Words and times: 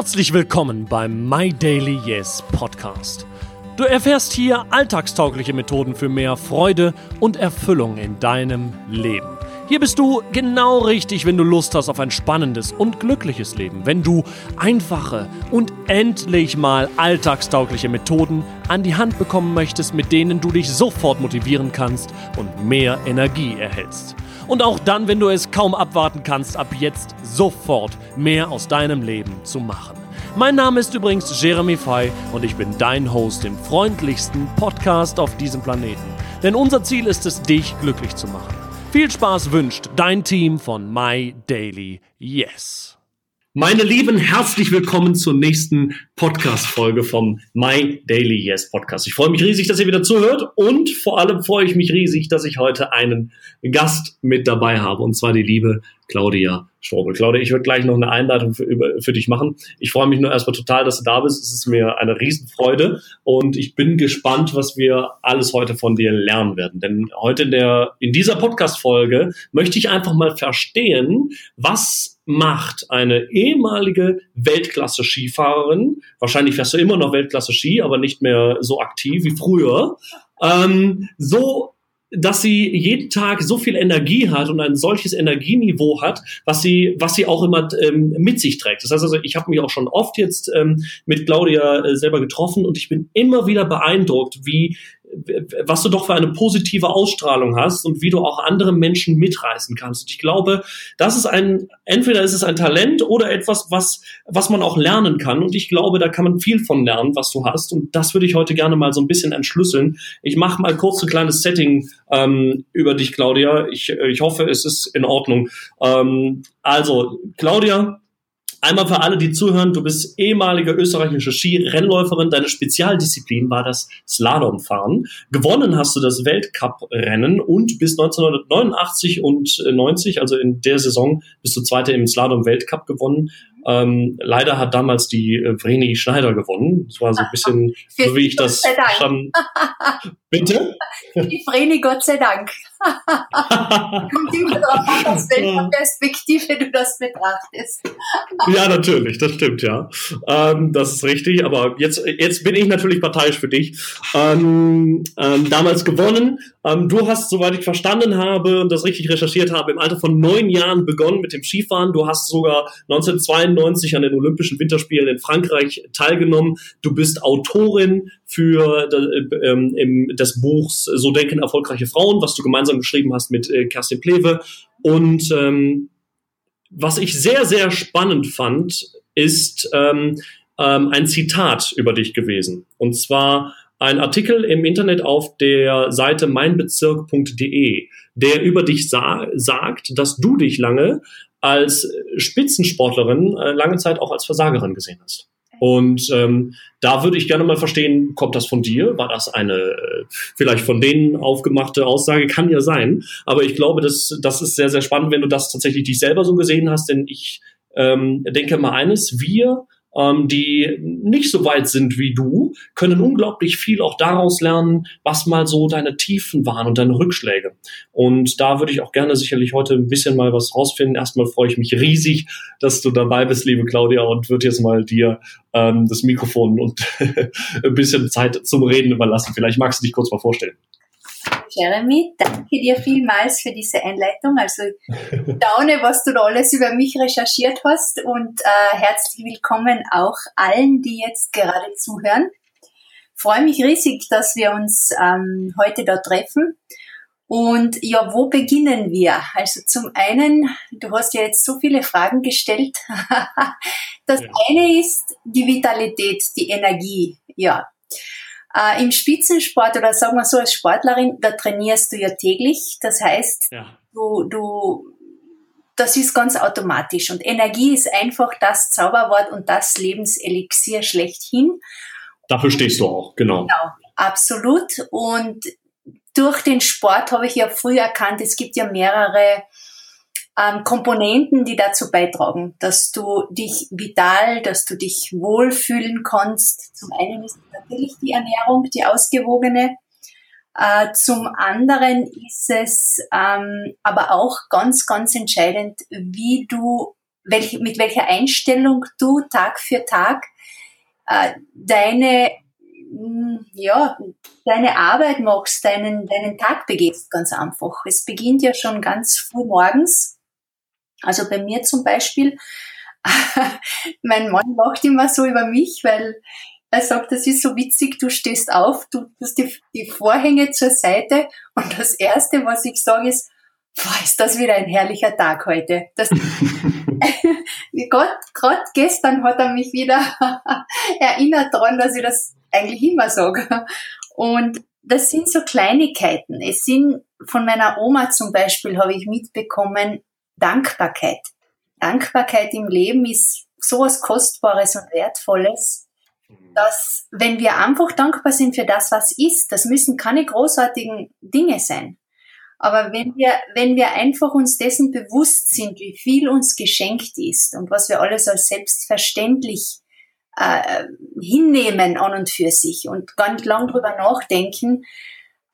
Herzlich 0.00 0.32
willkommen 0.32 0.86
beim 0.86 1.28
My 1.28 1.52
Daily 1.52 2.00
Yes 2.06 2.42
Podcast. 2.52 3.26
Du 3.76 3.84
erfährst 3.84 4.32
hier 4.32 4.64
alltagstaugliche 4.70 5.52
Methoden 5.52 5.94
für 5.94 6.08
mehr 6.08 6.38
Freude 6.38 6.94
und 7.20 7.36
Erfüllung 7.36 7.98
in 7.98 8.18
deinem 8.18 8.72
Leben. 8.90 9.28
Hier 9.68 9.78
bist 9.78 9.98
du 9.98 10.22
genau 10.32 10.78
richtig, 10.78 11.26
wenn 11.26 11.36
du 11.36 11.44
Lust 11.44 11.74
hast 11.74 11.90
auf 11.90 12.00
ein 12.00 12.10
spannendes 12.10 12.72
und 12.72 12.98
glückliches 12.98 13.56
Leben. 13.56 13.84
Wenn 13.84 14.02
du 14.02 14.24
einfache 14.56 15.28
und 15.50 15.70
endlich 15.86 16.56
mal 16.56 16.88
alltagstaugliche 16.96 17.90
Methoden 17.90 18.42
an 18.68 18.82
die 18.82 18.94
Hand 18.94 19.18
bekommen 19.18 19.52
möchtest, 19.52 19.92
mit 19.92 20.10
denen 20.12 20.40
du 20.40 20.50
dich 20.50 20.70
sofort 20.70 21.20
motivieren 21.20 21.72
kannst 21.72 22.08
und 22.38 22.64
mehr 22.64 22.98
Energie 23.04 23.54
erhältst. 23.60 24.16
Und 24.50 24.64
auch 24.64 24.80
dann, 24.80 25.06
wenn 25.06 25.20
du 25.20 25.28
es 25.28 25.52
kaum 25.52 25.76
abwarten 25.76 26.24
kannst, 26.24 26.56
ab 26.56 26.74
jetzt 26.76 27.14
sofort 27.22 27.96
mehr 28.16 28.50
aus 28.50 28.66
deinem 28.66 29.00
Leben 29.00 29.32
zu 29.44 29.60
machen. 29.60 29.96
Mein 30.34 30.56
Name 30.56 30.80
ist 30.80 30.92
übrigens 30.92 31.40
Jeremy 31.40 31.76
Fay 31.76 32.10
und 32.32 32.44
ich 32.44 32.56
bin 32.56 32.76
dein 32.76 33.12
Host 33.12 33.44
im 33.44 33.56
freundlichsten 33.56 34.48
Podcast 34.56 35.20
auf 35.20 35.36
diesem 35.36 35.62
Planeten. 35.62 36.02
Denn 36.42 36.56
unser 36.56 36.82
Ziel 36.82 37.06
ist 37.06 37.26
es, 37.26 37.40
dich 37.42 37.78
glücklich 37.80 38.16
zu 38.16 38.26
machen. 38.26 38.52
Viel 38.90 39.08
Spaß 39.08 39.52
wünscht 39.52 39.88
dein 39.94 40.24
Team 40.24 40.58
von 40.58 40.92
My 40.92 41.32
Daily 41.46 42.00
Yes. 42.18 42.99
Meine 43.52 43.82
Lieben, 43.82 44.16
herzlich 44.16 44.70
willkommen 44.70 45.16
zur 45.16 45.34
nächsten 45.34 45.96
Podcast-Folge 46.14 47.02
vom 47.02 47.40
My 47.52 48.00
Daily 48.06 48.36
Yes 48.36 48.70
Podcast. 48.70 49.08
Ich 49.08 49.14
freue 49.14 49.30
mich 49.30 49.42
riesig, 49.42 49.66
dass 49.66 49.80
ihr 49.80 49.88
wieder 49.88 50.04
zuhört 50.04 50.52
und 50.54 50.88
vor 50.88 51.18
allem 51.18 51.42
freue 51.42 51.64
ich 51.64 51.74
mich 51.74 51.92
riesig, 51.92 52.28
dass 52.28 52.44
ich 52.44 52.58
heute 52.58 52.92
einen 52.92 53.32
Gast 53.72 54.18
mit 54.22 54.46
dabei 54.46 54.78
habe 54.78 55.02
und 55.02 55.14
zwar 55.14 55.32
die 55.32 55.42
liebe 55.42 55.80
Claudia 56.06 56.68
Strobel. 56.80 57.12
Claudia, 57.12 57.40
ich 57.42 57.50
würde 57.50 57.62
gleich 57.62 57.84
noch 57.84 57.96
eine 57.96 58.10
Einleitung 58.10 58.54
für, 58.54 58.66
für 59.00 59.12
dich 59.12 59.26
machen. 59.26 59.56
Ich 59.80 59.90
freue 59.90 60.06
mich 60.06 60.20
nur 60.20 60.30
erstmal 60.30 60.54
total, 60.54 60.84
dass 60.84 60.98
du 60.98 61.04
da 61.04 61.20
bist. 61.20 61.42
Es 61.42 61.52
ist 61.52 61.66
mir 61.66 61.98
eine 61.98 62.20
Riesenfreude 62.20 63.00
und 63.24 63.56
ich 63.56 63.74
bin 63.74 63.98
gespannt, 63.98 64.54
was 64.54 64.76
wir 64.76 65.10
alles 65.22 65.52
heute 65.52 65.74
von 65.74 65.96
dir 65.96 66.12
lernen 66.12 66.56
werden. 66.56 66.80
Denn 66.80 67.10
heute 67.20 67.42
in 67.42 67.50
der, 67.50 67.96
in 67.98 68.12
dieser 68.12 68.36
Podcast-Folge 68.36 69.32
möchte 69.52 69.78
ich 69.78 69.88
einfach 69.90 70.14
mal 70.14 70.36
verstehen, 70.36 71.30
was 71.56 72.19
macht 72.26 72.86
eine 72.90 73.30
ehemalige 73.30 74.20
Weltklasse-Skifahrerin, 74.34 76.02
wahrscheinlich 76.18 76.54
fährst 76.54 76.74
du 76.74 76.78
immer 76.78 76.96
noch 76.96 77.12
Weltklasse-Ski, 77.12 77.82
aber 77.82 77.98
nicht 77.98 78.22
mehr 78.22 78.58
so 78.60 78.80
aktiv 78.80 79.24
wie 79.24 79.36
früher, 79.36 79.96
ähm, 80.42 81.08
so 81.18 81.74
dass 82.12 82.42
sie 82.42 82.76
jeden 82.76 83.08
Tag 83.08 83.42
so 83.42 83.56
viel 83.56 83.76
Energie 83.76 84.28
hat 84.28 84.48
und 84.48 84.60
ein 84.60 84.74
solches 84.74 85.12
Energieniveau 85.12 86.02
hat, 86.02 86.20
was 86.44 86.60
sie, 86.60 86.96
was 86.98 87.14
sie 87.14 87.26
auch 87.26 87.44
immer 87.44 87.68
ähm, 87.80 88.14
mit 88.18 88.40
sich 88.40 88.58
trägt. 88.58 88.82
Das 88.82 88.90
heißt 88.90 89.04
also, 89.04 89.18
ich 89.22 89.36
habe 89.36 89.48
mich 89.50 89.60
auch 89.60 89.70
schon 89.70 89.86
oft 89.86 90.18
jetzt 90.18 90.50
ähm, 90.54 90.82
mit 91.06 91.26
Claudia 91.26 91.84
äh, 91.84 91.96
selber 91.96 92.20
getroffen 92.20 92.66
und 92.66 92.76
ich 92.76 92.88
bin 92.88 93.10
immer 93.12 93.46
wieder 93.46 93.64
beeindruckt, 93.64 94.40
wie 94.42 94.76
was 95.66 95.82
du 95.82 95.88
doch 95.88 96.06
für 96.06 96.14
eine 96.14 96.32
positive 96.32 96.88
Ausstrahlung 96.88 97.56
hast 97.56 97.84
und 97.84 98.00
wie 98.02 98.10
du 98.10 98.18
auch 98.20 98.38
andere 98.38 98.72
Menschen 98.72 99.16
mitreißen 99.16 99.76
kannst. 99.76 100.04
Und 100.04 100.10
ich 100.10 100.18
glaube, 100.18 100.62
das 100.98 101.16
ist 101.16 101.26
ein, 101.26 101.68
entweder 101.84 102.22
ist 102.22 102.32
es 102.32 102.44
ein 102.44 102.56
Talent 102.56 103.02
oder 103.02 103.30
etwas, 103.30 103.66
was, 103.70 104.02
was 104.26 104.50
man 104.50 104.62
auch 104.62 104.76
lernen 104.76 105.18
kann. 105.18 105.42
Und 105.42 105.54
ich 105.54 105.68
glaube, 105.68 105.98
da 105.98 106.08
kann 106.08 106.24
man 106.24 106.40
viel 106.40 106.58
von 106.64 106.84
lernen, 106.84 107.14
was 107.16 107.30
du 107.30 107.44
hast. 107.44 107.72
Und 107.72 107.94
das 107.94 108.14
würde 108.14 108.26
ich 108.26 108.34
heute 108.34 108.54
gerne 108.54 108.76
mal 108.76 108.92
so 108.92 109.00
ein 109.00 109.06
bisschen 109.06 109.32
entschlüsseln. 109.32 109.98
Ich 110.22 110.36
mache 110.36 110.62
mal 110.62 110.76
kurz 110.76 111.02
ein 111.02 111.08
kleines 111.08 111.42
Setting 111.42 111.88
ähm, 112.10 112.64
über 112.72 112.94
dich, 112.94 113.12
Claudia. 113.12 113.66
Ich, 113.68 113.90
ich 113.90 114.20
hoffe, 114.20 114.44
es 114.48 114.64
ist 114.64 114.86
in 114.94 115.04
Ordnung. 115.04 115.48
Ähm, 115.80 116.42
also, 116.62 117.20
Claudia, 117.36 117.99
Einmal 118.62 118.86
für 118.86 119.00
alle, 119.00 119.16
die 119.16 119.32
zuhören, 119.32 119.72
du 119.72 119.82
bist 119.82 120.18
ehemalige 120.18 120.72
österreichische 120.72 121.32
Skirennläuferin. 121.32 122.28
Deine 122.28 122.48
Spezialdisziplin 122.48 123.48
war 123.48 123.64
das 123.64 123.88
Slalomfahren. 124.06 125.06
Gewonnen 125.30 125.76
hast 125.76 125.96
du 125.96 126.00
das 126.00 126.24
Weltcuprennen 126.24 127.40
und 127.40 127.78
bis 127.78 127.98
1989 127.98 129.22
und 129.22 129.64
90, 129.70 130.20
also 130.20 130.36
in 130.36 130.60
der 130.60 130.78
Saison, 130.78 131.22
bist 131.42 131.56
du 131.56 131.62
Zweite 131.62 131.92
im 131.92 132.06
Slalom-Weltcup 132.06 132.86
gewonnen. 132.86 133.30
Ähm, 133.66 134.18
leider 134.20 134.58
hat 134.58 134.74
damals 134.74 135.08
die 135.08 135.36
äh, 135.36 135.58
Vreni 135.58 135.94
Schneider 135.96 136.34
gewonnen. 136.34 136.86
Das 136.88 137.00
war 137.00 137.14
so 137.14 137.22
ein 137.22 137.28
bisschen, 137.30 137.74
so 137.88 138.16
wie 138.16 138.26
ich 138.26 138.36
das 138.36 138.62
schon. 138.98 139.32
Bitte? 140.30 140.76
Die 141.16 141.42
Vreni, 141.44 141.80
Gott 141.80 142.04
sei 142.04 142.16
Dank. 142.16 142.50
Kommt 142.80 144.34
immer 144.34 144.58
darauf 144.58 144.88
an, 144.88 145.06
aus 145.06 145.28
welcher 145.30 145.68
Perspektive 145.70 146.58
du 146.58 146.70
das 146.70 146.98
betrachtest. 146.98 147.82
ja, 148.54 148.68
natürlich, 148.68 149.18
das 149.18 149.32
stimmt, 149.32 149.62
ja. 149.62 149.90
Ähm, 150.26 150.72
das 150.72 150.94
ist 150.94 151.04
richtig, 151.04 151.44
aber 151.44 151.74
jetzt, 151.78 152.02
jetzt 152.18 152.42
bin 152.42 152.54
ich 152.54 152.66
natürlich 152.66 153.00
parteiisch 153.00 153.38
für 153.38 153.48
dich. 153.48 153.78
Ähm, 154.14 155.04
ähm, 155.18 155.50
damals 155.50 155.84
gewonnen. 155.84 156.38
Ähm, 156.64 156.88
du 156.88 157.06
hast, 157.06 157.30
soweit 157.30 157.54
ich 157.58 157.64
verstanden 157.64 158.16
habe 158.16 158.60
und 158.60 158.72
das 158.72 158.84
richtig 158.84 159.10
recherchiert 159.10 159.52
habe, 159.52 159.72
im 159.72 159.78
Alter 159.78 159.98
von 159.98 160.18
neun 160.18 160.48
Jahren 160.48 160.86
begonnen 160.86 161.20
mit 161.20 161.32
dem 161.32 161.42
Skifahren. 161.42 161.92
Du 161.92 162.06
hast 162.06 162.28
sogar 162.28 162.70
1992 162.88 163.96
an 163.96 164.02
den 164.02 164.14
Olympischen 164.14 164.58
Winterspielen 164.58 165.08
in 165.08 165.18
Frankreich 165.18 165.82
teilgenommen. 165.92 166.56
Du 166.82 166.94
bist 166.94 167.22
Autorin 167.22 168.10
für 168.26 168.88
äh, 168.92 169.50
ähm, 169.50 170.06
des 170.16 170.40
Buchs 170.40 170.84
So 170.84 171.10
denken 171.10 171.40
erfolgreiche 171.40 171.86
Frauen, 171.86 172.22
was 172.22 172.34
du 172.34 172.42
gemeinsam 172.42 172.69
geschrieben 172.78 173.12
hast 173.12 173.30
mit 173.30 173.50
äh, 173.50 173.66
Kerstin 173.66 174.00
Plewe. 174.00 174.40
Und 174.82 175.30
ähm, 175.32 175.90
was 176.70 176.98
ich 176.98 177.20
sehr, 177.20 177.44
sehr 177.44 177.70
spannend 177.70 178.28
fand, 178.28 178.92
ist 179.14 179.68
ähm, 179.72 180.16
ähm, 180.58 180.88
ein 180.88 181.06
Zitat 181.06 181.72
über 181.76 181.92
dich 181.92 182.14
gewesen. 182.14 182.66
Und 182.78 182.94
zwar 182.94 183.54
ein 183.78 183.98
Artikel 183.98 184.44
im 184.44 184.64
Internet 184.64 185.02
auf 185.02 185.36
der 185.38 185.90
Seite 185.90 186.26
meinbezirk.de, 186.26 187.88
der 188.14 188.42
über 188.42 188.62
dich 188.62 188.90
sa 188.90 189.26
sagt, 189.34 189.98
dass 189.98 190.18
du 190.18 190.36
dich 190.36 190.58
lange 190.58 191.00
als 191.40 191.90
Spitzensportlerin 192.16 193.36
äh, 193.38 193.52
lange 193.52 193.78
Zeit 193.78 193.98
auch 193.98 194.12
als 194.12 194.26
Versagerin 194.26 194.74
gesehen 194.74 195.00
hast. 195.02 195.29
Und 195.60 196.08
ähm, 196.12 196.54
da 196.80 197.04
würde 197.04 197.18
ich 197.18 197.28
gerne 197.28 197.44
mal 197.44 197.58
verstehen, 197.58 198.14
kommt 198.14 198.34
das 198.34 198.46
von 198.46 198.62
dir? 198.62 198.96
War 198.96 199.08
das 199.08 199.28
eine 199.28 199.54
äh, 199.54 200.04
vielleicht 200.08 200.64
von 200.64 200.80
denen 200.80 201.16
aufgemachte 201.16 201.86
Aussage? 201.86 202.26
Kann 202.26 202.50
ja 202.50 202.60
sein. 202.60 203.04
Aber 203.26 203.42
ich 203.42 203.54
glaube, 203.54 203.82
das, 203.82 204.18
das 204.22 204.40
ist 204.40 204.56
sehr, 204.56 204.70
sehr 204.70 204.80
spannend, 204.80 205.12
wenn 205.12 205.20
du 205.20 205.28
das 205.28 205.52
tatsächlich 205.52 205.84
dich 205.84 205.98
selber 205.98 206.24
so 206.24 206.34
gesehen 206.34 206.70
hast. 206.70 206.88
Denn 206.88 207.04
ich 207.06 207.42
ähm, 207.76 208.24
denke 208.24 208.56
mal 208.56 208.70
eines, 208.70 209.20
wir 209.20 209.66
ähm, 209.96 210.28
die 210.28 210.78
nicht 210.80 211.30
so 211.30 211.44
weit 211.44 211.68
sind 211.68 211.98
wie 211.98 212.14
du, 212.14 212.52
können 212.74 213.00
unglaublich 213.00 213.56
viel 213.56 213.80
auch 213.80 213.96
daraus 213.96 214.40
lernen, 214.40 214.86
was 215.02 215.26
mal 215.26 215.46
so 215.46 215.68
deine 215.68 215.96
Tiefen 215.96 216.46
waren 216.46 216.66
und 216.66 216.78
deine 216.78 216.96
Rückschläge. 216.96 217.52
Und 217.92 218.40
da 218.40 218.58
würde 218.60 218.72
ich 218.72 218.80
auch 218.80 218.92
gerne 218.92 219.16
sicherlich 219.16 219.52
heute 219.52 219.74
ein 219.74 219.88
bisschen 219.88 220.16
mal 220.16 220.32
was 220.32 220.54
rausfinden. 220.54 220.96
Erstmal 220.96 221.26
freue 221.26 221.48
ich 221.48 221.58
mich 221.58 221.72
riesig, 221.72 222.26
dass 222.60 222.82
du 222.82 222.90
dabei 222.90 223.24
bist, 223.24 223.44
liebe 223.44 223.64
Claudia, 223.64 224.02
und 224.02 224.30
würde 224.30 224.46
jetzt 224.46 224.60
mal 224.60 224.84
dir 224.84 225.20
ähm, 225.52 225.86
das 225.88 226.02
Mikrofon 226.02 226.60
und 226.60 226.80
ein 227.64 227.74
bisschen 227.74 228.10
Zeit 228.10 228.46
zum 228.46 228.62
Reden 228.62 228.92
überlassen. 228.92 229.32
Vielleicht 229.34 229.58
magst 229.58 229.80
du 229.80 229.86
dich 229.86 229.92
kurz 229.92 230.10
mal 230.10 230.18
vorstellen. 230.18 230.56
Jeremy, 231.50 232.14
danke 232.16 232.48
dir 232.50 232.76
vielmals 232.76 233.40
für 233.40 233.52
diese 233.52 233.82
Einleitung. 233.82 234.36
Also 234.38 234.62
daune, 235.26 235.82
was 235.82 236.04
du 236.04 236.12
da 236.12 236.20
alles 236.20 236.52
über 236.52 236.74
mich 236.74 236.96
recherchiert 236.98 237.60
hast 237.64 238.02
und 238.04 238.40
äh, 238.40 238.76
herzlich 238.76 239.24
willkommen 239.24 239.82
auch 239.90 240.16
allen, 240.36 240.82
die 240.82 241.02
jetzt 241.06 241.32
gerade 241.32 241.72
zuhören. 241.76 242.30
Freue 243.16 243.42
mich 243.42 243.62
riesig, 243.62 244.08
dass 244.08 244.36
wir 244.36 244.52
uns 244.52 244.90
ähm, 245.00 245.52
heute 245.60 245.84
da 245.84 245.98
treffen. 245.98 246.58
Und 247.26 247.78
ja, 247.82 248.12
wo 248.12 248.28
beginnen 248.28 248.90
wir? 248.90 249.20
Also 249.34 249.60
zum 249.66 249.90
einen, 249.94 250.48
du 250.72 250.90
hast 250.90 251.14
ja 251.14 251.22
jetzt 251.22 251.44
so 251.44 251.60
viele 251.60 251.82
Fragen 251.82 252.22
gestellt. 252.22 252.76
das 254.06 254.20
ja. 254.20 254.28
eine 254.48 254.80
ist 254.80 255.14
die 255.24 255.46
Vitalität, 255.46 256.24
die 256.36 256.48
Energie. 256.48 257.18
Ja, 257.36 257.68
äh, 258.54 258.82
Im 258.82 258.90
Spitzensport 258.90 259.76
oder 259.76 259.92
sagen 259.92 260.16
wir 260.16 260.24
so 260.24 260.38
als 260.38 260.52
Sportlerin, 260.52 261.18
da 261.20 261.32
trainierst 261.32 261.92
du 261.92 261.96
ja 261.96 262.10
täglich. 262.10 262.78
Das 262.80 263.00
heißt, 263.00 263.48
ja. 263.52 263.78
du, 263.92 264.24
du, 264.24 264.96
das 265.76 265.96
ist 265.96 266.14
ganz 266.14 266.36
automatisch. 266.36 267.10
Und 267.10 267.24
Energie 267.24 267.74
ist 267.74 267.92
einfach 267.92 268.30
das 268.40 268.70
Zauberwort 268.70 269.30
und 269.30 269.48
das 269.48 269.78
Lebenselixier 269.78 270.82
schlechthin. 270.82 271.60
Dafür 272.28 272.50
stehst 272.50 272.80
du 272.80 272.86
auch, 272.86 273.14
genau. 273.14 273.42
Genau, 273.42 273.70
absolut. 273.96 274.72
Und 274.90 275.44
durch 276.14 276.42
den 276.42 276.60
Sport 276.60 277.12
habe 277.12 277.26
ich 277.26 277.36
ja 277.36 277.48
früh 277.48 277.78
erkannt, 277.78 278.20
es 278.20 278.36
gibt 278.36 278.56
ja 278.56 278.70
mehrere 278.70 279.44
ähm, 280.38 280.64
Komponenten, 280.64 281.44
die 281.44 281.56
dazu 281.56 281.90
beitragen, 281.90 282.54
dass 282.58 282.92
du 282.92 283.24
dich 283.30 283.68
vital, 283.70 284.42
dass 284.42 284.64
du 284.64 284.76
dich 284.76 285.12
wohlfühlen 285.16 286.02
kannst. 286.02 286.76
Zum 286.76 286.90
einen 286.92 287.24
ist 287.24 287.38
natürlich 287.52 287.94
die 288.00 288.12
Ernährung, 288.12 288.64
die 288.72 288.84
ausgewogene. 288.84 289.76
Äh, 290.56 290.92
zum 290.92 291.26
anderen 291.26 292.06
ist 292.26 292.50
es 292.50 292.98
ähm, 293.12 293.74
aber 293.82 294.12
auch 294.12 294.36
ganz, 294.48 294.86
ganz 294.86 295.14
entscheidend, 295.14 295.80
wie 295.90 296.46
du 296.48 296.94
welch, 297.24 297.58
mit 297.60 297.78
welcher 297.78 298.08
Einstellung 298.08 298.84
du 298.98 299.20
Tag 299.30 299.60
für 299.60 299.84
Tag 299.84 300.24
äh, 301.06 301.34
deine 301.54 302.30
hm, 302.90 303.46
ja, 303.52 303.96
deine 304.44 304.76
Arbeit 304.76 305.20
machst, 305.20 305.64
deinen, 305.64 306.06
deinen 306.06 306.36
Tag 306.36 306.66
begehst, 306.66 307.10
ganz 307.10 307.32
einfach. 307.32 307.84
Es 307.86 308.04
beginnt 308.04 308.42
ja 308.42 308.52
schon 308.52 308.80
ganz 308.80 309.16
früh 309.16 309.44
morgens. 309.44 310.19
Also 311.02 311.28
bei 311.28 311.42
mir 311.42 311.62
zum 311.62 311.84
Beispiel, 311.84 312.36
mein 314.02 314.30
Mann 314.30 314.56
lacht 314.56 314.84
immer 314.84 315.08
so 315.08 315.24
über 315.24 315.46
mich, 315.46 315.80
weil 315.84 316.20
er 316.70 316.80
sagt, 316.82 317.10
das 317.10 317.26
ist 317.26 317.42
so 317.42 317.56
witzig, 317.56 317.98
du 317.98 318.10
stehst 318.10 318.52
auf, 318.52 318.86
du 318.90 319.06
tust 319.18 319.38
die, 319.38 319.54
die 319.74 319.90
Vorhänge 319.90 320.50
zur 320.50 320.70
Seite 320.70 321.28
und 321.54 321.78
das 321.78 321.94
Erste, 321.94 322.44
was 322.44 322.64
ich 322.64 322.82
sage, 322.82 323.08
ist, 323.08 323.28
boah, 323.76 323.94
ist 324.04 324.20
das 324.20 324.38
wieder 324.38 324.54
ein 324.54 324.66
herrlicher 324.66 325.16
Tag 325.16 325.46
heute. 325.46 325.86
Das, 325.96 326.08
Gott, 327.90 328.16
gerade 328.34 328.62
gestern 328.74 329.24
hat 329.24 329.38
er 329.38 329.52
mich 329.52 329.72
wieder 329.72 330.00
erinnert 331.00 331.52
daran, 331.52 331.78
dass 331.78 331.96
ich 331.96 332.02
das 332.02 332.34
eigentlich 332.52 332.82
immer 332.82 333.10
sage. 333.10 333.66
Und 334.14 334.62
das 334.82 335.10
sind 335.10 335.30
so 335.30 335.42
Kleinigkeiten. 335.42 336.40
Es 336.40 336.64
sind 336.64 337.02
von 337.26 337.44
meiner 337.44 337.78
Oma 337.78 338.10
zum 338.10 338.32
Beispiel 338.32 338.78
habe 338.78 338.94
ich 338.94 339.06
mitbekommen 339.06 340.02
Dankbarkeit. 340.40 341.20
Dankbarkeit 341.78 342.52
im 342.52 342.68
Leben 342.68 343.04
ist 343.04 343.46
so 343.58 343.80
was 343.80 344.00
Kostbares 344.00 344.76
und 344.76 344.92
Wertvolles, 344.92 345.88
dass 346.54 347.06
wenn 347.10 347.38
wir 347.38 347.56
einfach 347.56 347.92
dankbar 347.92 348.32
sind 348.32 348.54
für 348.54 348.64
das, 348.64 348.90
was 348.90 349.16
ist, 349.16 349.52
das 349.52 349.64
müssen 349.64 349.96
keine 349.96 350.24
großartigen 350.24 351.14
Dinge 351.20 351.60
sein. 351.60 351.98
Aber 352.58 352.92
wenn 352.92 353.14
wir, 353.16 353.32
wenn 353.54 353.74
wir 353.74 353.92
einfach 353.92 354.34
uns 354.34 354.58
dessen 354.58 354.90
bewusst 354.90 355.54
sind, 355.54 355.80
wie 355.80 355.96
viel 355.96 356.28
uns 356.28 356.56
geschenkt 356.56 357.12
ist 357.16 357.56
und 357.56 357.70
was 357.70 357.88
wir 357.88 358.00
alles 358.00 358.28
als 358.28 358.48
selbstverständlich 358.48 359.78
äh, 360.36 360.84
hinnehmen 361.20 361.96
an 361.96 362.12
und 362.12 362.28
für 362.28 362.50
sich 362.50 362.86
und 362.86 363.16
gar 363.16 363.32
nicht 363.32 363.46
lang 363.46 363.68
drüber 363.68 363.96
nachdenken, 363.96 364.82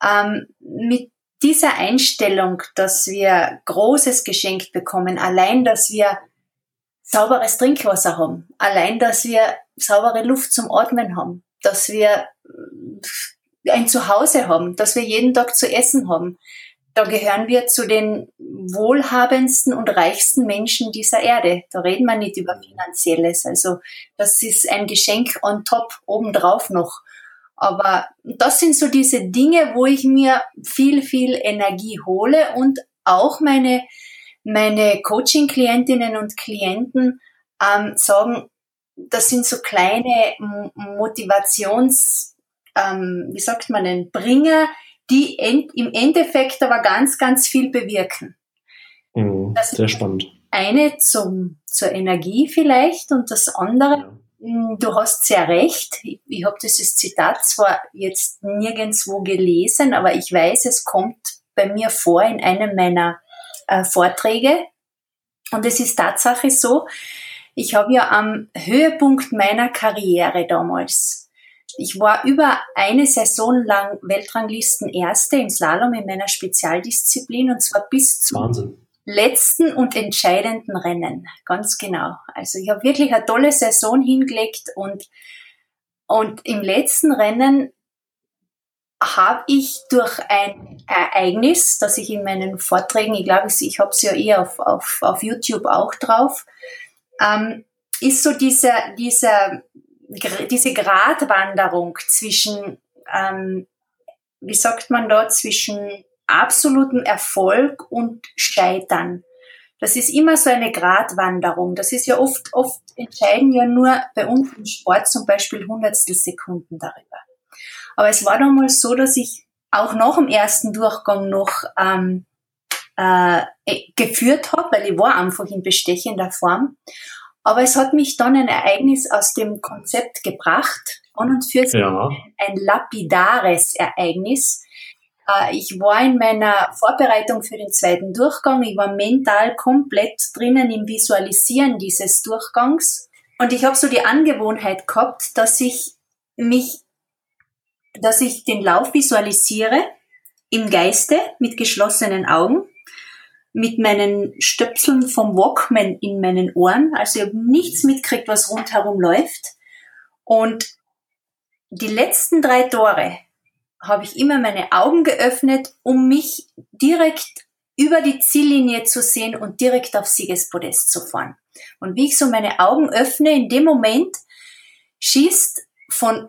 ähm, 0.03 0.47
mit 0.59 1.11
dieser 1.43 1.75
Einstellung, 1.75 2.63
dass 2.75 3.07
wir 3.07 3.61
Großes 3.65 4.23
geschenkt 4.23 4.71
bekommen, 4.71 5.17
allein, 5.17 5.63
dass 5.63 5.89
wir 5.89 6.17
sauberes 7.03 7.57
Trinkwasser 7.57 8.17
haben, 8.17 8.47
allein, 8.57 8.99
dass 8.99 9.23
wir 9.23 9.41
saubere 9.75 10.23
Luft 10.23 10.51
zum 10.51 10.71
Atmen 10.71 11.15
haben, 11.15 11.43
dass 11.61 11.89
wir 11.89 12.27
ein 13.69 13.87
Zuhause 13.87 14.47
haben, 14.47 14.75
dass 14.75 14.95
wir 14.95 15.03
jeden 15.03 15.33
Tag 15.33 15.55
zu 15.55 15.71
essen 15.71 16.09
haben, 16.09 16.37
da 16.97 17.03
gehören 17.03 17.47
wir 17.47 17.67
zu 17.67 17.85
den 17.85 18.27
wohlhabendsten 18.39 19.71
und 19.71 19.87
reichsten 19.87 20.47
Menschen 20.47 20.91
dieser 20.91 21.19
Erde. 21.19 21.61
Da 21.69 21.81
reden 21.81 22.05
wir 22.05 22.17
nicht 22.17 22.37
über 22.37 22.59
Finanzielles. 22.59 23.45
Also 23.45 23.77
das 24.17 24.41
ist 24.41 24.67
ein 24.67 24.87
Geschenk 24.87 25.37
on 25.43 25.63
top, 25.63 25.93
obendrauf 26.07 26.71
noch. 26.71 27.01
Aber 27.57 28.07
das 28.23 28.59
sind 28.59 28.75
so 28.75 28.87
diese 28.87 29.29
Dinge, 29.29 29.71
wo 29.73 29.85
ich 29.85 30.03
mir 30.03 30.41
viel, 30.63 31.01
viel 31.01 31.37
Energie 31.41 31.99
hole 32.05 32.53
und 32.55 32.79
auch 33.03 33.39
meine, 33.41 33.83
meine 34.43 35.01
Coaching-Klientinnen 35.01 36.15
und 36.17 36.37
Klienten 36.37 37.19
ähm, 37.61 37.93
sagen, 37.95 38.49
das 38.95 39.29
sind 39.29 39.45
so 39.45 39.57
kleine 39.57 40.33
Motivations, 40.75 42.35
ähm, 42.75 43.29
wie 43.31 43.39
sagt 43.39 43.69
man 43.69 43.83
denn, 43.83 44.11
Bringer, 44.11 44.67
die 45.09 45.39
end, 45.39 45.71
im 45.75 45.91
Endeffekt 45.93 46.61
aber 46.61 46.81
ganz, 46.81 47.17
ganz 47.17 47.47
viel 47.47 47.71
bewirken. 47.71 48.35
Mhm, 49.15 49.55
sehr 49.61 49.87
spannend. 49.87 50.27
Eine 50.51 50.97
zum, 50.97 51.59
zur 51.65 51.91
Energie 51.91 52.49
vielleicht 52.49 53.11
und 53.11 53.31
das 53.31 53.47
andere, 53.47 53.97
ja. 53.97 54.17
Hm, 54.39 54.77
du 54.79 54.95
hast 54.95 55.25
sehr 55.25 55.47
recht. 55.47 55.99
Ich, 56.03 56.45
habe 56.45 56.57
dieses 56.61 56.95
Zitat 56.95 57.43
zwar 57.45 57.81
jetzt 57.93 58.43
nirgendwo 58.43 59.21
gelesen, 59.21 59.93
aber 59.93 60.15
ich 60.15 60.31
weiß, 60.31 60.65
es 60.65 60.83
kommt 60.83 61.17
bei 61.55 61.67
mir 61.67 61.89
vor 61.89 62.23
in 62.23 62.41
einem 62.43 62.75
meiner 62.75 63.19
äh, 63.67 63.83
Vorträge. 63.83 64.65
Und 65.51 65.65
es 65.65 65.79
ist 65.79 65.95
Tatsache 65.95 66.49
so, 66.49 66.87
ich 67.55 67.73
habe 67.73 67.93
ja 67.93 68.09
am 68.11 68.49
Höhepunkt 68.55 69.31
meiner 69.31 69.69
Karriere 69.69 70.45
damals 70.45 71.27
ich 71.77 71.99
war 71.99 72.23
über 72.25 72.59
eine 72.75 73.05
Saison 73.05 73.63
lang 73.63 73.99
Weltranglisten 74.01 74.89
Erste 74.89 75.37
im 75.37 75.49
Slalom 75.49 75.93
in 75.93 76.05
meiner 76.05 76.27
Spezialdisziplin 76.27 77.51
und 77.51 77.61
zwar 77.61 77.87
bis 77.89 78.21
zum 78.21 78.41
Wahnsinn. 78.41 78.86
Letzten 79.07 79.73
und 79.73 79.95
entscheidenden 79.95 80.75
Rennen. 80.75 81.27
Ganz 81.45 81.77
genau. 81.77 82.15
Also 82.35 82.59
ich 82.59 82.69
habe 82.69 82.83
wirklich 82.83 83.13
eine 83.13 83.25
tolle 83.25 83.51
Saison 83.51 84.01
hingelegt 84.01 84.63
und, 84.75 85.09
und 86.07 86.45
im 86.45 86.61
letzten 86.61 87.13
Rennen 87.13 87.71
habe 89.01 89.43
ich 89.47 89.79
durch 89.89 90.19
ein 90.27 90.83
Ereignis, 90.87 91.77
das 91.77 91.97
ich 91.97 92.09
in 92.09 92.23
meinen 92.23 92.59
Vorträgen, 92.59 93.13
ich 93.13 93.23
glaube, 93.23 93.47
ich 93.47 93.79
habe 93.79 93.91
es 93.91 94.01
ja 94.01 94.13
eh 94.13 94.35
auf, 94.35 94.59
auf, 94.59 94.99
auf 95.01 95.23
YouTube 95.23 95.65
auch 95.65 95.93
drauf, 95.95 96.45
ähm, 97.21 97.63
ist 98.01 98.23
so 98.23 98.33
dieser, 98.33 98.93
dieser 98.97 99.63
diese 100.07 100.73
Gratwanderung 100.73 101.97
zwischen, 102.07 102.77
ähm, 103.13 103.67
wie 104.39 104.53
sagt 104.53 104.89
man 104.89 105.09
da, 105.09 105.27
zwischen 105.27 106.03
absolutem 106.27 107.03
Erfolg 107.03 107.91
und 107.91 108.25
Scheitern. 108.35 109.23
Das 109.79 109.95
ist 109.95 110.09
immer 110.09 110.37
so 110.37 110.49
eine 110.49 110.71
Gratwanderung. 110.71 111.75
Das 111.75 111.91
ist 111.91 112.07
ja 112.07 112.17
oft, 112.17 112.49
oft 112.53 112.81
entscheiden 112.95 113.53
ja 113.53 113.65
nur 113.65 114.01
bei 114.15 114.25
uns 114.25 114.53
im 114.53 114.65
Sport 114.65 115.07
zum 115.07 115.25
Beispiel 115.25 115.67
Hundertstel 115.67 116.15
Sekunden 116.15 116.79
darüber. 116.79 117.17
Aber 117.95 118.09
es 118.09 118.25
war 118.25 118.39
damals 118.39 118.81
so, 118.81 118.95
dass 118.95 119.17
ich 119.17 119.47
auch 119.71 119.93
nach 119.93 120.15
dem 120.15 120.27
ersten 120.27 120.73
Durchgang 120.73 121.29
noch 121.29 121.51
ähm, 121.77 122.25
äh, 122.95 123.41
geführt 123.95 124.51
habe, 124.53 124.69
weil 124.71 124.91
ich 124.91 124.97
war 124.97 125.15
einfach 125.15 125.45
in 125.45 125.61
bestechender 125.61 126.31
Form. 126.31 126.77
Aber 127.43 127.61
es 127.61 127.75
hat 127.75 127.93
mich 127.93 128.17
dann 128.17 128.35
ein 128.35 128.47
Ereignis 128.47 129.09
aus 129.09 129.33
dem 129.33 129.61
Konzept 129.61 130.23
gebracht, 130.23 131.01
an 131.13 131.29
und 131.29 131.43
für 131.49 131.65
sich 131.65 131.79
ja. 131.79 132.09
ein 132.37 132.57
lapidares 132.57 133.73
Ereignis. 133.75 134.63
Äh, 135.27 135.55
ich 135.55 135.79
war 135.79 136.03
in 136.03 136.17
meiner 136.17 136.73
Vorbereitung 136.79 137.43
für 137.43 137.57
den 137.57 137.71
zweiten 137.71 138.13
Durchgang, 138.13 138.63
ich 138.63 138.77
war 138.77 138.95
mental 138.95 139.55
komplett 139.55 140.21
drinnen 140.33 140.71
im 140.71 140.87
Visualisieren 140.87 141.77
dieses 141.77 142.21
Durchgangs. 142.21 143.09
Und 143.39 143.53
ich 143.53 143.65
habe 143.65 143.75
so 143.75 143.87
die 143.87 144.05
Angewohnheit 144.05 144.87
gehabt, 144.87 145.37
dass 145.37 145.61
ich 145.61 145.93
mich, 146.37 146.81
dass 147.99 148.21
ich 148.21 148.45
den 148.45 148.63
Lauf 148.63 148.93
visualisiere 148.93 149.85
im 150.49 150.69
Geiste 150.69 151.19
mit 151.39 151.57
geschlossenen 151.57 152.25
Augen 152.25 152.67
mit 153.53 153.79
meinen 153.79 154.39
Stöpseln 154.39 155.07
vom 155.07 155.35
Walkman 155.35 155.97
in 155.99 156.21
meinen 156.21 156.53
Ohren. 156.53 156.93
Also 156.95 157.19
ich 157.19 157.25
habe 157.25 157.37
nichts 157.37 157.83
mitgekriegt, 157.83 158.27
was 158.27 158.51
rundherum 158.51 159.01
läuft. 159.01 159.55
Und 160.23 160.77
die 161.71 161.87
letzten 161.87 162.43
drei 162.43 162.63
Tore 162.63 163.17
habe 163.81 164.03
ich 164.03 164.17
immer 164.17 164.39
meine 164.39 164.71
Augen 164.71 165.03
geöffnet, 165.03 165.73
um 165.83 166.07
mich 166.07 166.47
direkt 166.71 167.47
über 167.77 168.01
die 168.01 168.19
Ziellinie 168.19 168.83
zu 168.83 169.01
sehen 169.01 169.35
und 169.35 169.61
direkt 169.61 169.95
auf 169.95 170.07
Siegespodest 170.07 170.91
zu 170.91 171.05
fahren. 171.05 171.35
Und 171.79 171.95
wie 171.95 172.05
ich 172.05 172.17
so 172.17 172.27
meine 172.27 172.59
Augen 172.59 172.89
öffne, 172.89 173.31
in 173.31 173.49
dem 173.49 173.63
Moment 173.63 174.15
schießt 174.99 175.67
von 175.91 176.27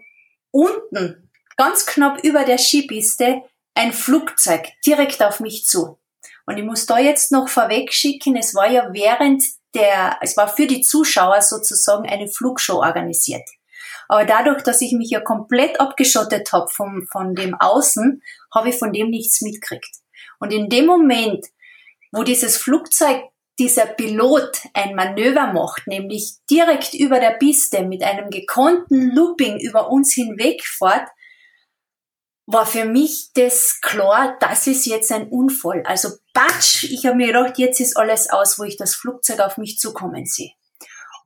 unten, 0.51 1.31
ganz 1.57 1.87
knapp 1.87 2.23
über 2.23 2.45
der 2.45 2.59
Skipiste, 2.59 3.43
ein 3.75 3.93
Flugzeug 3.93 4.69
direkt 4.85 5.23
auf 5.23 5.41
mich 5.41 5.65
zu. 5.65 5.99
Und 6.47 6.59
ich 6.59 6.65
muss 6.65 6.87
da 6.87 6.99
jetzt 6.99 7.33
noch 7.33 7.49
vorweg 7.49 7.93
schicken, 7.93 8.37
es 8.37 8.55
war 8.55 8.71
ja 8.71 8.89
während 8.93 9.45
der, 9.75 10.19
es 10.23 10.37
war 10.37 10.49
für 10.49 10.67
die 10.67 10.81
Zuschauer 10.81 11.43
sozusagen 11.43 12.09
eine 12.09 12.29
Flugshow 12.29 12.77
organisiert. 12.77 13.47
Aber 14.09 14.25
dadurch, 14.25 14.63
dass 14.63 14.81
ich 14.81 14.93
mich 14.93 15.11
ja 15.11 15.21
komplett 15.21 15.81
abgeschottet 15.81 16.51
habe 16.53 16.69
vom, 16.69 17.07
von 17.07 17.35
dem 17.35 17.55
Außen, 17.55 18.23
habe 18.53 18.71
ich 18.71 18.79
von 18.79 18.93
dem 18.93 19.11
nichts 19.11 19.43
mitgekriegt. 19.43 19.97
Und 20.41 20.53
in 20.53 20.69
dem 20.69 20.87
Moment, 20.87 21.47
wo 22.11 22.23
dieses 22.23 22.57
Flugzeug, 22.57 23.23
dieser 23.59 23.87
Pilot 23.87 24.63
ein 24.73 24.95
Manöver 24.95 25.53
macht, 25.53 25.87
nämlich 25.87 26.37
direkt 26.49 26.95
über 26.95 27.21
der 27.21 27.33
Piste 27.33 27.83
mit 27.83 28.03
einem 28.03 28.31
gekonnten 28.31 29.15
Looping 29.15 29.59
über 29.59 29.91
uns 29.91 30.15
hinweg 30.15 30.65
fährt, 30.65 31.09
war 32.47 32.65
für 32.65 32.87
mich 32.87 33.31
das 33.35 33.81
klar, 33.83 34.39
das 34.41 34.67
ist 34.67 34.87
jetzt 34.87 35.13
ein 35.13 35.29
Unfall. 35.29 35.83
Also 35.85 36.09
batsch, 36.33 36.85
ich 36.85 37.05
habe 37.05 37.17
mir 37.17 37.27
gedacht, 37.27 37.59
jetzt 37.59 37.79
ist 37.79 37.97
alles 37.97 38.31
aus, 38.31 38.59
wo 38.59 38.65
ich 38.65 38.79
das 38.79 38.95
Flugzeug 38.95 39.41
auf 39.41 39.59
mich 39.59 39.79
zukommen 39.79 40.25
sehe. 40.25 40.53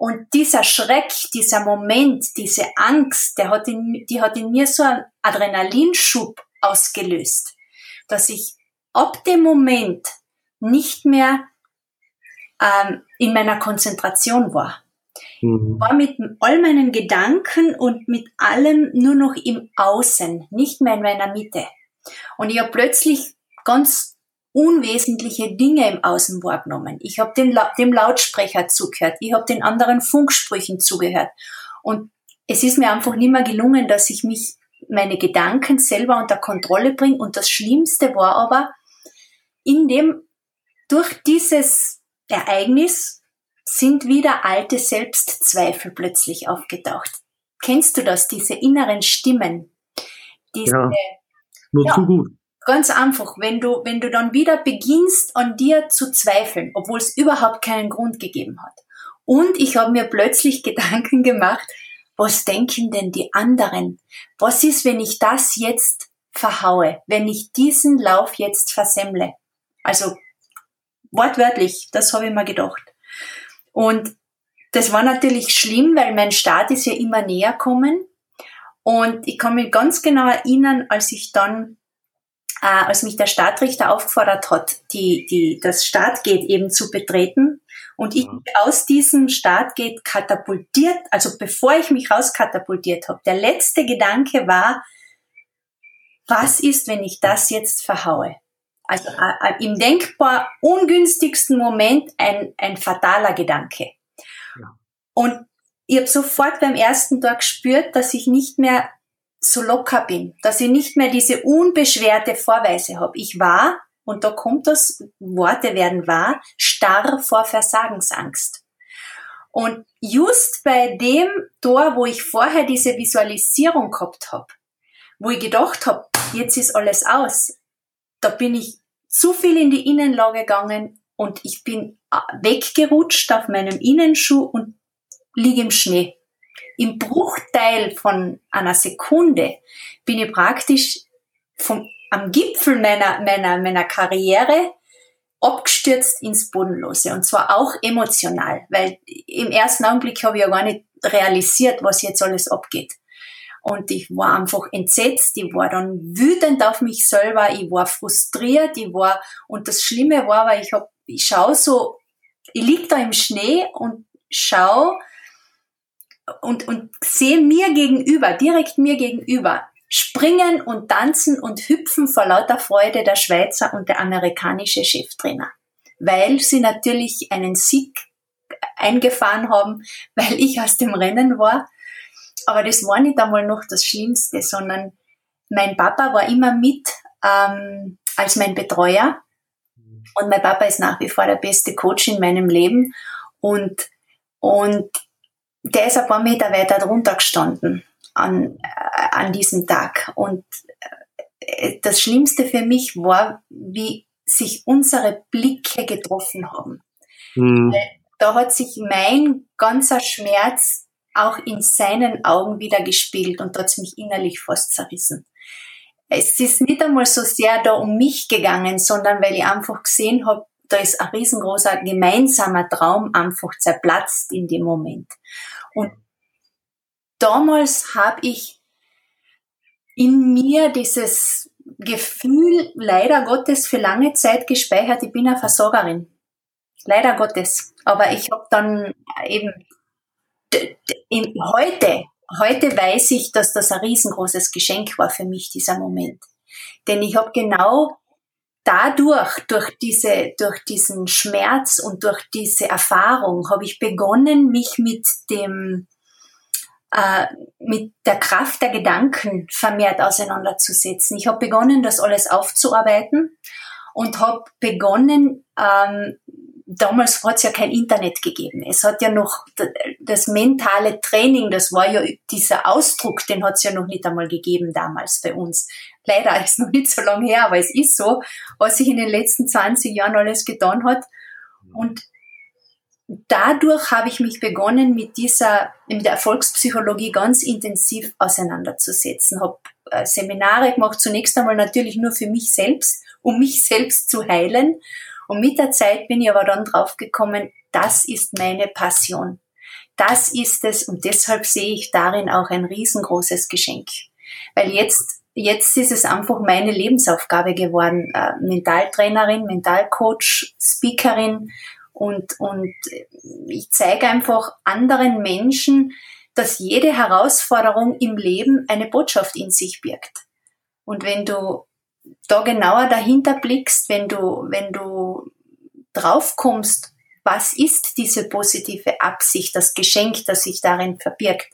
Und 0.03 0.35
dieser 0.35 0.65
Schreck, 0.65 1.13
dieser 1.33 1.65
Moment, 1.65 2.37
diese 2.37 2.65
Angst, 2.75 3.39
der 3.39 3.51
hat 3.51 3.69
in, 3.69 4.05
die 4.11 4.21
hat 4.21 4.37
in 4.37 4.51
mir 4.51 4.67
so 4.67 4.83
einen 4.83 5.05
Adrenalinschub 5.23 6.45
ausgelöst, 6.61 7.55
dass 8.09 8.29
ich 8.29 8.57
ab 8.93 9.23
dem 9.23 9.45
Moment 9.45 10.05
nicht 10.59 11.05
mehr 11.05 11.45
ähm, 12.61 13.03
in 13.19 13.33
meiner 13.33 13.61
Konzentration 13.61 14.53
war. 14.53 14.83
Mhm. 15.41 15.79
War 15.79 15.95
mit 15.95 16.19
all 16.41 16.61
meinen 16.61 16.91
Gedanken 16.91 17.77
und 17.77 18.09
mit 18.09 18.27
allem 18.39 18.91
nur 18.95 19.15
noch 19.15 19.37
im 19.37 19.71
Außen, 19.77 20.49
nicht 20.51 20.81
mehr 20.81 20.95
in 20.95 21.03
meiner 21.03 21.33
Mitte. 21.33 21.65
Und 22.39 22.51
ich 22.51 22.59
habe 22.59 22.73
plötzlich 22.73 23.37
ganz 23.65 24.19
unwesentliche 24.53 25.57
Dinge 25.57 25.91
im 25.91 26.05
Außen 26.05 26.43
wahrgenommen. 26.43 26.99
Ich 27.01 27.19
habe 27.19 27.33
dem 27.35 27.93
Lautsprecher 27.93 28.69
zugehört, 28.69 29.17
ich 29.21 29.33
habe 29.33 29.45
den 29.49 29.63
anderen 29.63 30.01
Funksprüchen 30.01 30.79
zugehört. 30.79 31.31
Und 31.83 32.11
es 32.47 32.63
ist 32.63 32.79
mir 32.79 32.93
einfach 32.93 33.17
nicht 33.17 33.31
mehr 33.31 33.43
gelungen, 33.43 33.89
dass 33.89 34.11
ich 34.11 34.25
mich 34.25 34.57
meine 34.89 35.17
Gedanken 35.17 35.79
selber 35.79 36.19
unter 36.19 36.37
Kontrolle 36.37 36.95
bringe. 36.95 37.17
Und 37.17 37.37
das 37.37 37.49
Schlimmste 37.49 38.15
war 38.15 38.37
aber, 38.37 38.73
in 39.65 39.89
dem, 39.89 40.29
durch 40.89 41.23
dieses 41.23 42.03
Ereignis 42.29 43.23
sind 43.65 44.07
wieder 44.07 44.45
alte 44.45 44.79
Selbstzweifel 44.79 45.93
plötzlich 45.93 46.49
aufgetaucht. 46.49 47.23
Kennst 47.63 47.97
du 47.97 48.05
das, 48.05 48.29
diese 48.29 48.55
inneren 48.55 49.03
Stimmen? 49.03 49.75
Diese, 50.55 50.77
ja, 50.77 50.91
nur 51.71 51.87
ja, 51.87 51.95
zu 51.95 52.07
gut. 52.07 52.33
Ganz 52.64 52.90
einfach, 52.90 53.37
wenn 53.38 53.61
du, 53.61 53.83
wenn 53.85 54.00
du 54.00 54.11
dann 54.11 54.33
wieder 54.33 54.57
beginnst 54.59 55.37
an 55.37 55.57
dir 55.57 55.88
zu 55.88 56.12
zweifeln, 56.12 56.71
obwohl 56.75 56.99
es 56.99 57.16
überhaupt 57.16 57.64
keinen 57.64 57.90
Grund 57.90 58.21
gegeben 58.21 58.59
hat. 58.62 58.75
Und 59.25 59.59
ich 59.59 59.76
habe 59.76 59.92
mir 59.92 60.04
plötzlich 60.04 60.62
Gedanken 60.62 61.23
gemacht, 61.23 61.66
was 62.16 62.45
denken 62.45 62.90
denn 62.90 63.11
die 63.11 63.31
anderen? 63.33 63.99
Was 64.38 64.62
ist, 64.62 64.85
wenn 64.85 65.00
ich 65.00 65.19
das 65.19 65.57
jetzt 65.57 66.11
verhaue, 66.33 67.00
wenn 67.07 67.26
ich 67.26 67.52
diesen 67.52 67.99
Lauf 67.99 68.35
jetzt 68.35 68.73
versemmle? 68.73 69.33
Also 69.83 70.16
wortwörtlich, 71.11 71.88
das 71.92 72.12
habe 72.12 72.26
ich 72.26 72.33
mir 72.33 72.45
gedacht. 72.45 72.83
Und 73.73 74.16
das 74.73 74.92
war 74.92 75.02
natürlich 75.02 75.54
schlimm, 75.54 75.95
weil 75.97 76.14
mein 76.14 76.33
Start 76.33 76.71
ist 76.71 76.87
ja 76.87 76.95
immer 76.95 77.23
näher 77.23 77.52
kommen. 77.52 78.04
Und 78.83 79.28
ich 79.28 79.38
kann 79.38 79.54
mich 79.54 79.71
ganz 79.71 80.02
genau 80.02 80.28
erinnern, 80.28 80.87
als 80.88 81.12
ich 81.12 81.33
dann, 81.33 81.78
äh, 82.62 82.66
als 82.66 83.02
mich 83.02 83.16
der 83.16 83.26
Startrichter 83.26 83.92
aufgefordert 83.92 84.50
hat, 84.50 84.76
die, 84.92 85.26
die, 85.26 85.61
das 85.61 85.85
Startgate 85.85 86.45
eben 86.49 86.71
zu 86.71 86.90
betreten 86.90 87.61
und 87.97 88.14
ich 88.14 88.26
mhm. 88.26 88.42
aus 88.62 88.87
diesem 88.87 89.28
Startgate 89.28 90.04
katapultiert, 90.04 90.99
also 91.11 91.37
bevor 91.38 91.75
ich 91.75 91.90
mich 91.90 92.11
rauskatapultiert 92.11 93.09
habe, 93.09 93.21
der 93.26 93.35
letzte 93.35 93.85
Gedanke 93.85 94.47
war, 94.47 94.85
was 96.28 96.61
ist, 96.61 96.87
wenn 96.87 97.02
ich 97.02 97.21
das 97.21 97.50
jetzt 97.50 97.85
verhaue? 97.85 98.37
Also 98.85 99.09
äh, 99.09 99.49
äh, 99.49 99.64
im 99.64 99.78
denkbar 99.78 100.50
ungünstigsten 100.61 101.59
Moment 101.59 102.12
ein, 102.16 102.54
ein 102.59 102.76
fataler 102.76 103.33
Gedanke. 103.33 103.90
Ja. 104.59 104.78
Und 105.14 105.47
ich 105.87 105.97
habe 105.97 106.07
sofort 106.07 106.61
beim 106.61 106.75
ersten 106.75 107.21
Tag 107.21 107.40
gespürt, 107.40 107.97
dass 107.97 108.14
ich 108.14 108.26
nicht 108.28 108.59
mehr 108.59 108.88
so 109.45 109.61
locker 109.61 110.05
bin, 110.07 110.35
dass 110.43 110.61
ich 110.61 110.71
nicht 110.71 110.97
mehr 110.97 111.11
diese 111.11 111.43
unbeschwerte 111.43 112.37
Vorweise 112.37 112.99
habe. 112.99 113.19
Ich 113.19 113.39
war, 113.39 113.81
und 114.05 114.25
da 114.25 114.31
kommt 114.31 114.67
das, 114.67 115.03
Worte 115.19 115.75
werden 115.75 116.07
wahr, 116.07 116.41
starr 116.57 117.19
vor 117.19 117.45
Versagensangst. 117.45 118.65
Und 119.51 119.85
just 120.01 120.63
bei 120.65 120.97
dem 120.97 121.29
Tor, 121.61 121.97
wo 121.97 122.07
ich 122.07 122.23
vorher 122.23 122.65
diese 122.65 122.97
Visualisierung 122.97 123.91
gehabt 123.91 124.33
habe, 124.33 124.47
wo 125.19 125.31
ich 125.31 125.41
gedacht 125.41 125.87
habe, 125.87 126.07
jetzt 126.33 126.57
ist 126.57 126.75
alles 126.75 127.05
aus, 127.05 127.59
da 128.21 128.31
bin 128.31 128.55
ich 128.55 128.79
zu 129.09 129.33
viel 129.35 129.59
in 129.59 129.71
die 129.71 129.87
Innenlage 129.87 130.41
gegangen 130.41 131.03
und 131.17 131.41
ich 131.43 131.65
bin 131.65 131.99
äh, 132.11 132.19
weggerutscht 132.41 133.31
auf 133.33 133.49
meinem 133.49 133.79
Innenschuh 133.79 134.45
und 134.45 134.79
liege 135.35 135.61
im 135.61 135.71
Schnee. 135.71 136.17
Im 136.77 136.99
Bruchteil 136.99 137.95
von 137.97 138.41
einer 138.51 138.75
Sekunde 138.75 139.59
bin 140.05 140.19
ich 140.19 140.33
praktisch 140.33 141.01
vom, 141.57 141.89
am 142.11 142.31
Gipfel 142.33 142.81
meiner, 142.81 143.21
meiner, 143.21 143.59
meiner 143.59 143.85
Karriere 143.85 144.73
abgestürzt 145.41 146.23
ins 146.23 146.51
Bodenlose. 146.51 147.13
Und 147.13 147.25
zwar 147.25 147.57
auch 147.57 147.75
emotional, 147.83 148.63
weil 148.71 148.99
im 149.27 149.51
ersten 149.51 149.85
Augenblick 149.85 150.23
habe 150.23 150.39
ich 150.39 150.45
ja 150.45 150.49
gar 150.49 150.63
nicht 150.63 150.85
realisiert, 151.05 151.83
was 151.83 152.03
jetzt 152.03 152.23
alles 152.23 152.49
abgeht. 152.49 152.93
Und 153.63 153.91
ich 153.93 154.09
war 154.11 154.39
einfach 154.39 154.67
entsetzt, 154.73 155.37
ich 155.37 155.55
war 155.55 155.69
dann 155.69 156.01
wütend 156.01 156.65
auf 156.65 156.81
mich 156.81 157.09
selber, 157.09 157.51
ich 157.53 157.71
war 157.71 157.87
frustriert, 157.87 158.77
ich 158.77 158.93
war, 158.93 159.23
und 159.47 159.69
das 159.69 159.83
Schlimme 159.83 160.27
war, 160.27 160.47
weil 160.47 160.63
ich 160.63 160.73
hab, 160.73 160.91
ich 161.07 161.25
schau 161.25 161.55
so, 161.55 161.97
ich 162.53 162.63
lieg 162.65 162.89
da 162.89 162.97
im 162.97 163.13
Schnee 163.13 163.65
und 163.75 164.07
schau 164.31 164.99
und, 166.41 166.69
und 166.69 166.91
sehe 167.02 167.41
mir 167.41 167.73
gegenüber, 167.75 168.35
direkt 168.35 168.79
mir 168.79 168.97
gegenüber, 168.97 169.62
springen 169.88 170.62
und 170.62 170.88
tanzen 170.88 171.41
und 171.41 171.61
hüpfen 171.69 172.09
vor 172.09 172.26
lauter 172.26 172.59
Freude 172.59 173.05
der 173.05 173.17
Schweizer 173.17 173.75
und 173.75 173.88
der 173.88 174.00
amerikanische 174.00 174.85
Cheftrainer. 174.85 175.50
Weil 175.99 176.41
sie 176.41 176.61
natürlich 176.61 177.29
einen 177.31 177.55
Sieg 177.55 177.99
eingefahren 178.76 179.50
haben, 179.50 179.83
weil 180.14 180.35
ich 180.35 180.61
aus 180.61 180.76
dem 180.76 180.95
Rennen 180.95 181.38
war 181.38 181.69
aber 182.47 182.62
das 182.62 182.83
war 182.83 183.00
nicht 183.00 183.19
einmal 183.19 183.47
noch 183.47 183.62
das 183.69 183.85
Schlimmste, 183.85 184.43
sondern 184.43 184.93
mein 185.50 185.76
Papa 185.76 186.12
war 186.12 186.29
immer 186.29 186.55
mit 186.55 186.88
ähm, 187.25 187.99
als 188.17 188.37
mein 188.37 188.55
Betreuer. 188.55 189.19
Und 190.14 190.29
mein 190.29 190.43
Papa 190.43 190.64
ist 190.64 190.81
nach 190.81 191.00
wie 191.00 191.09
vor 191.09 191.26
der 191.26 191.37
beste 191.37 191.75
Coach 191.75 192.09
in 192.09 192.21
meinem 192.21 192.49
Leben. 192.49 192.95
Und, 193.41 193.88
und 194.41 194.91
der 195.62 195.87
ist 195.87 195.97
ein 195.97 196.07
paar 196.07 196.23
Meter 196.23 196.50
weiter 196.50 196.78
drunter 196.78 197.14
gestanden 197.14 197.85
an, 198.14 198.59
äh, 198.62 199.09
an 199.12 199.33
diesem 199.33 199.66
Tag. 199.66 200.12
Und 200.14 200.45
äh, 201.40 201.78
das 201.83 202.00
Schlimmste 202.00 202.47
für 202.47 202.62
mich 202.62 202.97
war, 202.97 203.42
wie 203.49 204.07
sich 204.25 204.62
unsere 204.66 205.25
Blicke 205.31 205.87
getroffen 205.87 206.50
haben. 206.50 206.83
Mhm. 207.35 207.75
Da 208.19 208.35
hat 208.35 208.52
sich 208.52 208.78
mein 208.88 209.47
ganzer 209.57 210.00
Schmerz 210.00 210.88
auch 211.14 211.38
in 211.45 211.61
seinen 211.61 212.25
Augen 212.25 212.59
wieder 212.59 212.83
gespiegelt 212.83 213.40
und 213.40 213.57
hat 213.59 213.76
mich 213.78 213.95
innerlich 213.97 214.40
fast 214.40 214.73
zerrissen. 214.73 215.26
Es 216.09 216.38
ist 216.38 216.61
nicht 216.61 216.83
einmal 216.83 217.07
so 217.07 217.23
sehr 217.23 217.62
da 217.62 217.73
um 217.73 217.97
mich 217.97 218.28
gegangen, 218.28 218.78
sondern 218.78 219.23
weil 219.23 219.35
ich 219.35 219.45
einfach 219.45 219.83
gesehen 219.83 220.26
habe, 220.26 220.47
da 220.73 220.79
ist 220.79 221.00
ein 221.00 221.09
riesengroßer 221.09 221.79
gemeinsamer 221.79 222.69
Traum 222.69 223.11
einfach 223.14 223.50
zerplatzt 223.59 224.33
in 224.33 224.49
dem 224.49 224.62
Moment. 224.62 225.11
Und 225.75 225.93
damals 227.19 227.95
habe 227.95 228.21
ich 228.23 228.61
in 229.95 230.33
mir 230.33 230.71
dieses 230.71 231.50
Gefühl 231.79 232.73
leider 232.75 233.25
Gottes 233.25 233.67
für 233.67 233.79
lange 233.79 234.14
Zeit 234.14 234.47
gespeichert, 234.47 235.02
ich 235.02 235.12
bin 235.12 235.29
eine 235.29 235.38
Versorgerin. 235.38 236.09
Leider 236.85 237.14
Gottes. 237.14 237.75
Aber 237.85 238.11
ich 238.12 238.31
habe 238.31 238.47
dann 238.50 238.95
eben 239.26 239.52
heute, 240.55 242.05
heute 242.41 242.76
weiß 242.76 243.12
ich, 243.12 243.33
dass 243.33 243.52
das 243.52 243.71
ein 243.71 243.81
riesengroßes 243.81 244.50
Geschenk 244.50 244.99
war 244.99 245.11
für 245.11 245.25
mich, 245.25 245.50
dieser 245.50 245.79
Moment. 245.79 246.23
Denn 246.88 247.02
ich 247.02 247.17
habe 247.17 247.31
genau 247.33 247.97
dadurch, 248.64 249.40
durch 249.49 249.76
diese, 249.81 250.33
durch 250.38 250.64
diesen 250.64 251.07
Schmerz 251.07 251.78
und 251.78 252.04
durch 252.04 252.23
diese 252.33 252.69
Erfahrung, 252.69 253.49
habe 253.50 253.64
ich 253.64 253.78
begonnen, 253.78 254.49
mich 254.49 254.78
mit 254.78 255.07
dem, 255.31 255.88
äh, 256.92 257.26
mit 257.59 257.92
der 258.07 258.16
Kraft 258.16 258.62
der 258.62 258.71
Gedanken 258.71 259.47
vermehrt 259.50 260.00
auseinanderzusetzen. 260.00 261.16
Ich 261.16 261.26
habe 261.26 261.38
begonnen, 261.38 261.83
das 261.83 262.00
alles 262.00 262.31
aufzuarbeiten 262.31 263.37
und 263.95 264.21
habe 264.21 264.45
begonnen, 264.61 265.45
ähm, 265.59 266.19
damals 266.66 267.23
hat 267.23 267.37
es 267.37 267.42
ja 267.42 267.50
kein 267.50 267.71
Internet 267.71 268.23
gegeben. 268.23 268.62
Es 268.69 268.83
hat 268.83 269.02
ja 269.02 269.11
noch 269.11 269.45
das 270.00 270.26
mentale 270.26 271.00
Training, 271.00 271.50
das 271.50 271.73
war 271.73 271.90
ja 271.90 272.02
dieser 272.31 272.66
Ausdruck, 272.66 273.26
den 273.26 273.45
hat 273.45 273.54
es 273.54 273.62
ja 273.62 273.73
noch 273.73 273.87
nicht 273.87 274.04
einmal 274.07 274.28
gegeben 274.28 274.73
damals 274.73 275.21
bei 275.23 275.35
uns. 275.35 275.69
Leider 276.07 276.41
ist 276.45 276.59
noch 276.59 276.71
nicht 276.71 276.91
so 276.91 277.03
lange 277.03 277.27
her, 277.27 277.47
aber 277.47 277.59
es 277.59 277.75
ist 277.75 277.97
so, 277.97 278.23
was 278.59 278.77
sich 278.77 278.89
in 278.89 278.97
den 278.97 279.09
letzten 279.09 279.49
20 279.49 279.95
Jahren 279.95 280.17
alles 280.17 280.45
getan 280.45 280.85
hat. 280.85 281.05
Und 281.75 282.03
dadurch 283.09 283.91
habe 283.91 284.09
ich 284.09 284.21
mich 284.21 284.41
begonnen, 284.41 284.95
mit 284.95 285.17
dieser, 285.17 285.73
mit 285.87 286.05
der 286.05 286.13
Erfolgspsychologie 286.13 287.13
ganz 287.13 287.43
intensiv 287.43 288.15
auseinanderzusetzen. 288.19 289.41
Habe 289.41 289.59
äh, 289.91 290.07
Seminare 290.07 290.73
gemacht, 290.73 291.01
zunächst 291.01 291.37
einmal 291.39 291.57
natürlich 291.57 291.97
nur 291.97 292.13
für 292.13 292.27
mich 292.27 292.55
selbst, 292.55 293.03
um 293.23 293.39
mich 293.39 293.65
selbst 293.67 294.11
zu 294.11 294.27
heilen 294.27 294.77
und 295.33 295.41
mit 295.41 295.59
der 295.59 295.71
Zeit 295.71 296.09
bin 296.09 296.21
ich 296.21 296.29
aber 296.29 296.45
dann 296.45 296.67
draufgekommen, 296.67 297.53
das 297.71 298.07
ist 298.07 298.37
meine 298.39 298.69
Passion. 298.69 299.41
Das 299.97 300.33
ist 300.33 300.63
es 300.63 300.83
und 300.85 301.07
deshalb 301.07 301.47
sehe 301.47 301.73
ich 301.73 301.91
darin 301.91 302.29
auch 302.29 302.51
ein 302.51 302.67
riesengroßes 302.67 303.49
Geschenk. 303.49 303.89
Weil 304.55 304.73
jetzt, 304.73 305.22
jetzt 305.35 305.77
ist 305.77 305.93
es 305.93 306.05
einfach 306.05 306.41
meine 306.41 306.73
Lebensaufgabe 306.73 307.55
geworden, 307.55 308.11
äh, 308.15 308.33
Mentaltrainerin, 308.41 309.45
Mentalcoach, 309.45 310.55
Speakerin 310.61 311.51
Und, 311.93 312.35
und 312.39 312.75
ich 313.49 313.71
zeige 313.71 314.09
einfach 314.09 314.53
anderen 314.65 315.23
Menschen, 315.23 315.93
dass 316.35 316.59
jede 316.59 316.97
Herausforderung 316.97 317.97
im 318.01 318.17
Leben 318.17 318.65
eine 318.69 318.87
Botschaft 318.87 319.37
in 319.37 319.51
sich 319.51 319.81
birgt. 319.83 320.27
Und 320.85 321.05
wenn 321.05 321.25
du 321.25 321.65
da 322.29 322.43
genauer 322.43 322.89
dahinter 322.89 323.39
blickst, 323.39 323.89
wenn 323.89 324.09
du, 324.09 324.47
wenn 324.49 324.73
du 324.73 325.31
drauf 325.93 326.35
kommst, 326.37 326.95
was 327.25 327.53
ist 327.53 327.99
diese 327.99 328.29
positive 328.29 329.01
Absicht, 329.01 329.55
das 329.55 329.75
Geschenk, 329.75 330.25
das 330.27 330.43
sich 330.43 330.61
darin 330.61 330.99
verbirgt, 330.99 331.49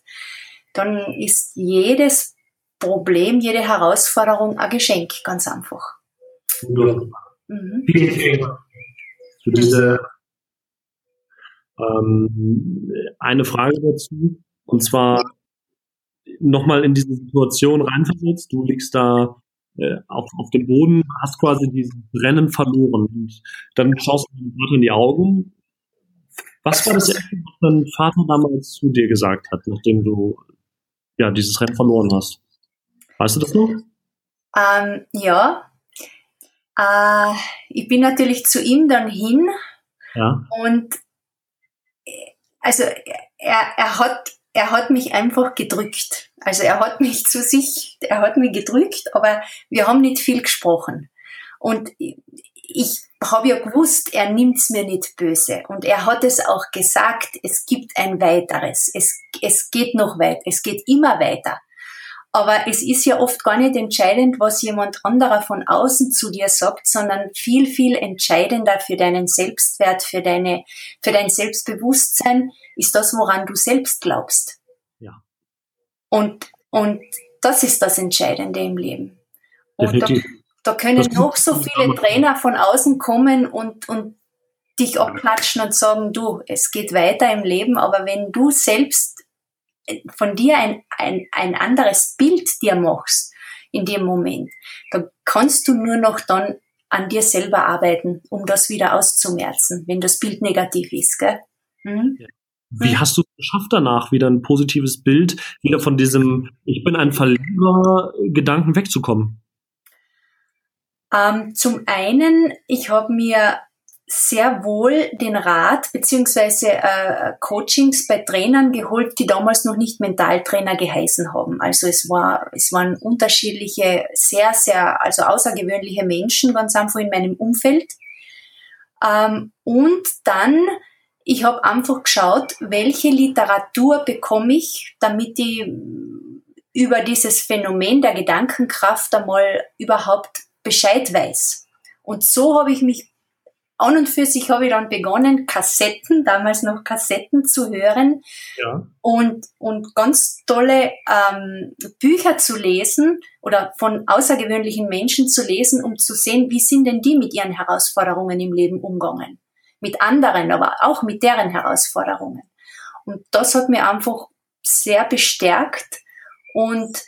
dann 0.72 1.12
ist 1.18 1.52
jedes 1.56 2.34
Problem, 2.78 3.40
jede 3.40 3.60
Herausforderung 3.60 4.58
ein 4.58 4.70
Geschenk, 4.70 5.12
ganz 5.24 5.48
einfach. 5.48 5.98
Mhm. 6.62 7.84
Vielen, 7.86 8.10
vielen 8.12 8.40
Dank 8.40 8.58
für 9.42 9.50
diese 9.52 10.00
ähm, 11.78 12.92
eine 13.18 13.44
Frage 13.44 13.80
dazu. 13.80 14.42
Und 14.64 14.84
zwar 14.84 15.24
nochmal 16.40 16.84
in 16.84 16.94
diese 16.94 17.14
Situation 17.14 17.82
reinversetzt. 17.82 18.52
Du 18.52 18.64
liegst 18.64 18.94
da 18.94 19.36
äh, 19.78 19.96
auf, 20.08 20.30
auf 20.38 20.50
dem 20.50 20.66
Boden, 20.66 21.02
hast 21.22 21.38
quasi 21.38 21.70
dieses 21.70 21.94
Rennen 22.14 22.50
verloren. 22.50 23.06
Und 23.06 23.42
dann 23.76 23.98
schaust 23.98 24.28
du 24.30 24.36
deinem 24.36 24.54
Vater 24.58 24.74
in 24.74 24.82
die 24.82 24.90
Augen. 24.90 25.54
Was 26.64 26.86
war 26.86 26.94
das 26.94 27.08
Erste, 27.08 27.36
was 27.36 27.54
dein 27.60 27.86
Vater 27.96 28.24
damals 28.28 28.72
zu 28.72 28.90
dir 28.90 29.08
gesagt 29.08 29.46
hat, 29.50 29.60
nachdem 29.66 30.04
du 30.04 30.36
ja 31.16 31.30
dieses 31.30 31.60
Rennen 31.60 31.74
verloren 31.74 32.10
hast? 32.12 32.42
Weißt 33.18 33.36
du 33.36 33.40
das 33.40 33.54
noch? 33.54 33.70
Ähm, 34.56 35.06
ja. 35.12 35.70
Äh, 36.78 37.34
ich 37.68 37.88
bin 37.88 38.00
natürlich 38.00 38.46
zu 38.46 38.62
ihm 38.62 38.88
dann 38.88 39.08
hin. 39.08 39.48
Ja. 40.14 40.44
Und 40.62 40.94
also 42.60 42.84
er, 43.38 43.60
er 43.76 43.98
hat 43.98 44.38
er 44.58 44.72
hat 44.72 44.90
mich 44.90 45.14
einfach 45.14 45.54
gedrückt. 45.54 46.30
Also 46.40 46.64
er 46.64 46.80
hat 46.80 47.00
mich 47.00 47.24
zu 47.26 47.42
sich, 47.42 47.96
er 48.00 48.18
hat 48.20 48.36
mich 48.36 48.52
gedrückt, 48.52 49.14
aber 49.14 49.42
wir 49.70 49.86
haben 49.86 50.00
nicht 50.00 50.18
viel 50.18 50.42
gesprochen. 50.42 51.10
Und 51.60 51.90
ich 51.98 53.00
habe 53.22 53.48
ja 53.48 53.58
gewusst, 53.60 54.14
er 54.14 54.30
nimmt's 54.30 54.70
mir 54.70 54.84
nicht 54.84 55.16
böse. 55.16 55.62
Und 55.68 55.84
er 55.84 56.06
hat 56.06 56.24
es 56.24 56.44
auch 56.44 56.64
gesagt, 56.72 57.38
es 57.44 57.66
gibt 57.66 57.96
ein 57.96 58.20
weiteres. 58.20 58.90
Es, 58.92 59.20
es 59.40 59.70
geht 59.70 59.94
noch 59.94 60.18
weit. 60.18 60.40
Es 60.44 60.62
geht 60.62 60.82
immer 60.86 61.20
weiter. 61.20 61.60
Aber 62.38 62.68
es 62.68 62.84
ist 62.84 63.04
ja 63.04 63.18
oft 63.18 63.42
gar 63.42 63.56
nicht 63.56 63.74
entscheidend, 63.74 64.38
was 64.38 64.62
jemand 64.62 65.04
anderer 65.04 65.42
von 65.42 65.66
außen 65.66 66.12
zu 66.12 66.30
dir 66.30 66.48
sagt, 66.48 66.86
sondern 66.86 67.30
viel, 67.34 67.66
viel 67.66 67.96
entscheidender 67.96 68.78
für 68.78 68.96
deinen 68.96 69.26
Selbstwert, 69.26 70.04
für 70.04 70.22
deine, 70.22 70.62
für 71.02 71.10
dein 71.10 71.30
Selbstbewusstsein 71.30 72.52
ist 72.76 72.94
das, 72.94 73.12
woran 73.12 73.44
du 73.44 73.56
selbst 73.56 74.02
glaubst. 74.02 74.60
Ja. 75.00 75.20
Und, 76.10 76.48
und 76.70 77.00
das 77.40 77.64
ist 77.64 77.82
das 77.82 77.98
Entscheidende 77.98 78.60
im 78.60 78.76
Leben. 78.76 79.18
Und 79.74 80.00
da, 80.00 80.06
da, 80.62 80.74
können 80.74 81.08
noch 81.14 81.34
so 81.34 81.56
viele 81.56 81.92
Trainer 81.96 82.36
von 82.36 82.54
außen 82.54 82.98
kommen 82.98 83.48
und, 83.48 83.88
und 83.88 84.16
dich 84.78 85.00
abklatschen 85.00 85.60
und 85.60 85.74
sagen, 85.74 86.12
du, 86.12 86.40
es 86.46 86.70
geht 86.70 86.92
weiter 86.92 87.32
im 87.32 87.42
Leben, 87.42 87.78
aber 87.78 88.06
wenn 88.06 88.30
du 88.30 88.52
selbst 88.52 89.24
von 90.14 90.34
dir 90.34 90.58
ein, 90.58 90.82
ein, 90.96 91.26
ein 91.32 91.54
anderes 91.54 92.14
Bild 92.16 92.48
dir 92.62 92.76
machst 92.76 93.32
in 93.70 93.84
dem 93.84 94.04
Moment, 94.04 94.50
dann 94.90 95.08
kannst 95.24 95.68
du 95.68 95.74
nur 95.74 95.96
noch 95.96 96.20
dann 96.20 96.54
an 96.88 97.08
dir 97.08 97.22
selber 97.22 97.66
arbeiten, 97.66 98.22
um 98.30 98.46
das 98.46 98.70
wieder 98.70 98.94
auszumerzen, 98.94 99.84
wenn 99.86 100.00
das 100.00 100.18
Bild 100.18 100.40
negativ 100.40 100.92
ist. 100.92 101.18
Gell? 101.18 101.40
Mhm. 101.84 102.18
Wie 102.70 102.96
hast 102.96 103.16
du 103.16 103.22
es 103.22 103.36
geschafft 103.36 103.68
danach, 103.70 104.12
wieder 104.12 104.28
ein 104.28 104.42
positives 104.42 105.02
Bild, 105.02 105.36
wieder 105.62 105.80
von 105.80 105.96
diesem 105.96 106.50
Ich 106.64 106.84
bin 106.84 106.96
ein 106.96 107.12
Verlierer 107.12 108.12
Gedanken 108.28 108.76
wegzukommen? 108.76 109.42
Ähm, 111.12 111.54
zum 111.54 111.82
einen, 111.86 112.52
ich 112.66 112.90
habe 112.90 113.12
mir 113.12 113.58
sehr 114.10 114.64
wohl 114.64 115.10
den 115.12 115.36
Rat 115.36 115.92
beziehungsweise 115.92 116.72
äh, 116.72 117.34
Coachings 117.40 118.06
bei 118.06 118.18
Trainern 118.18 118.72
geholt, 118.72 119.18
die 119.18 119.26
damals 119.26 119.66
noch 119.66 119.76
nicht 119.76 120.00
Mentaltrainer 120.00 120.76
geheißen 120.76 121.34
haben. 121.34 121.60
Also 121.60 121.86
es 121.86 122.08
war, 122.08 122.50
es 122.52 122.72
waren 122.72 122.96
unterschiedliche, 122.96 124.06
sehr, 124.14 124.54
sehr, 124.54 125.04
also 125.04 125.22
außergewöhnliche 125.22 126.06
Menschen 126.06 126.54
ganz 126.54 126.74
einfach 126.74 127.00
in 127.00 127.10
meinem 127.10 127.34
Umfeld. 127.34 127.92
Ähm, 129.04 129.52
und 129.64 130.08
dann, 130.24 130.58
ich 131.24 131.44
habe 131.44 131.62
einfach 131.62 132.02
geschaut, 132.02 132.54
welche 132.60 133.10
Literatur 133.10 134.04
bekomme 134.06 134.54
ich, 134.54 134.96
damit 135.00 135.38
ich 135.38 135.70
über 136.72 137.00
dieses 137.00 137.42
Phänomen 137.42 138.00
der 138.00 138.14
Gedankenkraft 138.14 139.14
einmal 139.14 139.64
überhaupt 139.76 140.44
Bescheid 140.62 141.12
weiß. 141.12 141.66
Und 142.02 142.24
so 142.24 142.58
habe 142.58 142.72
ich 142.72 142.80
mich 142.80 143.07
an 143.78 143.96
und 143.96 144.08
für 144.08 144.26
sich 144.26 144.50
habe 144.50 144.64
ich 144.64 144.70
dann 144.70 144.88
begonnen, 144.88 145.46
Kassetten, 145.46 146.24
damals 146.24 146.62
noch 146.62 146.82
Kassetten 146.82 147.44
zu 147.44 147.70
hören 147.70 148.22
ja. 148.56 148.86
und, 149.00 149.46
und 149.58 149.94
ganz 149.94 150.44
tolle 150.46 150.92
ähm, 151.08 151.76
Bücher 152.00 152.38
zu 152.38 152.56
lesen 152.56 153.20
oder 153.40 153.72
von 153.78 154.02
außergewöhnlichen 154.06 154.88
Menschen 154.88 155.28
zu 155.28 155.46
lesen, 155.46 155.84
um 155.84 155.96
zu 155.96 156.14
sehen, 156.14 156.50
wie 156.50 156.60
sind 156.60 156.86
denn 156.86 157.00
die 157.00 157.16
mit 157.16 157.32
ihren 157.32 157.52
Herausforderungen 157.52 158.40
im 158.40 158.52
Leben 158.52 158.80
umgegangen. 158.80 159.38
Mit 159.80 160.02
anderen, 160.02 160.50
aber 160.50 160.74
auch 160.80 161.04
mit 161.04 161.22
deren 161.22 161.50
Herausforderungen. 161.50 162.42
Und 163.04 163.24
das 163.30 163.54
hat 163.54 163.68
mir 163.68 163.88
einfach 163.88 164.26
sehr 164.60 165.04
bestärkt 165.04 166.00
und 166.52 167.00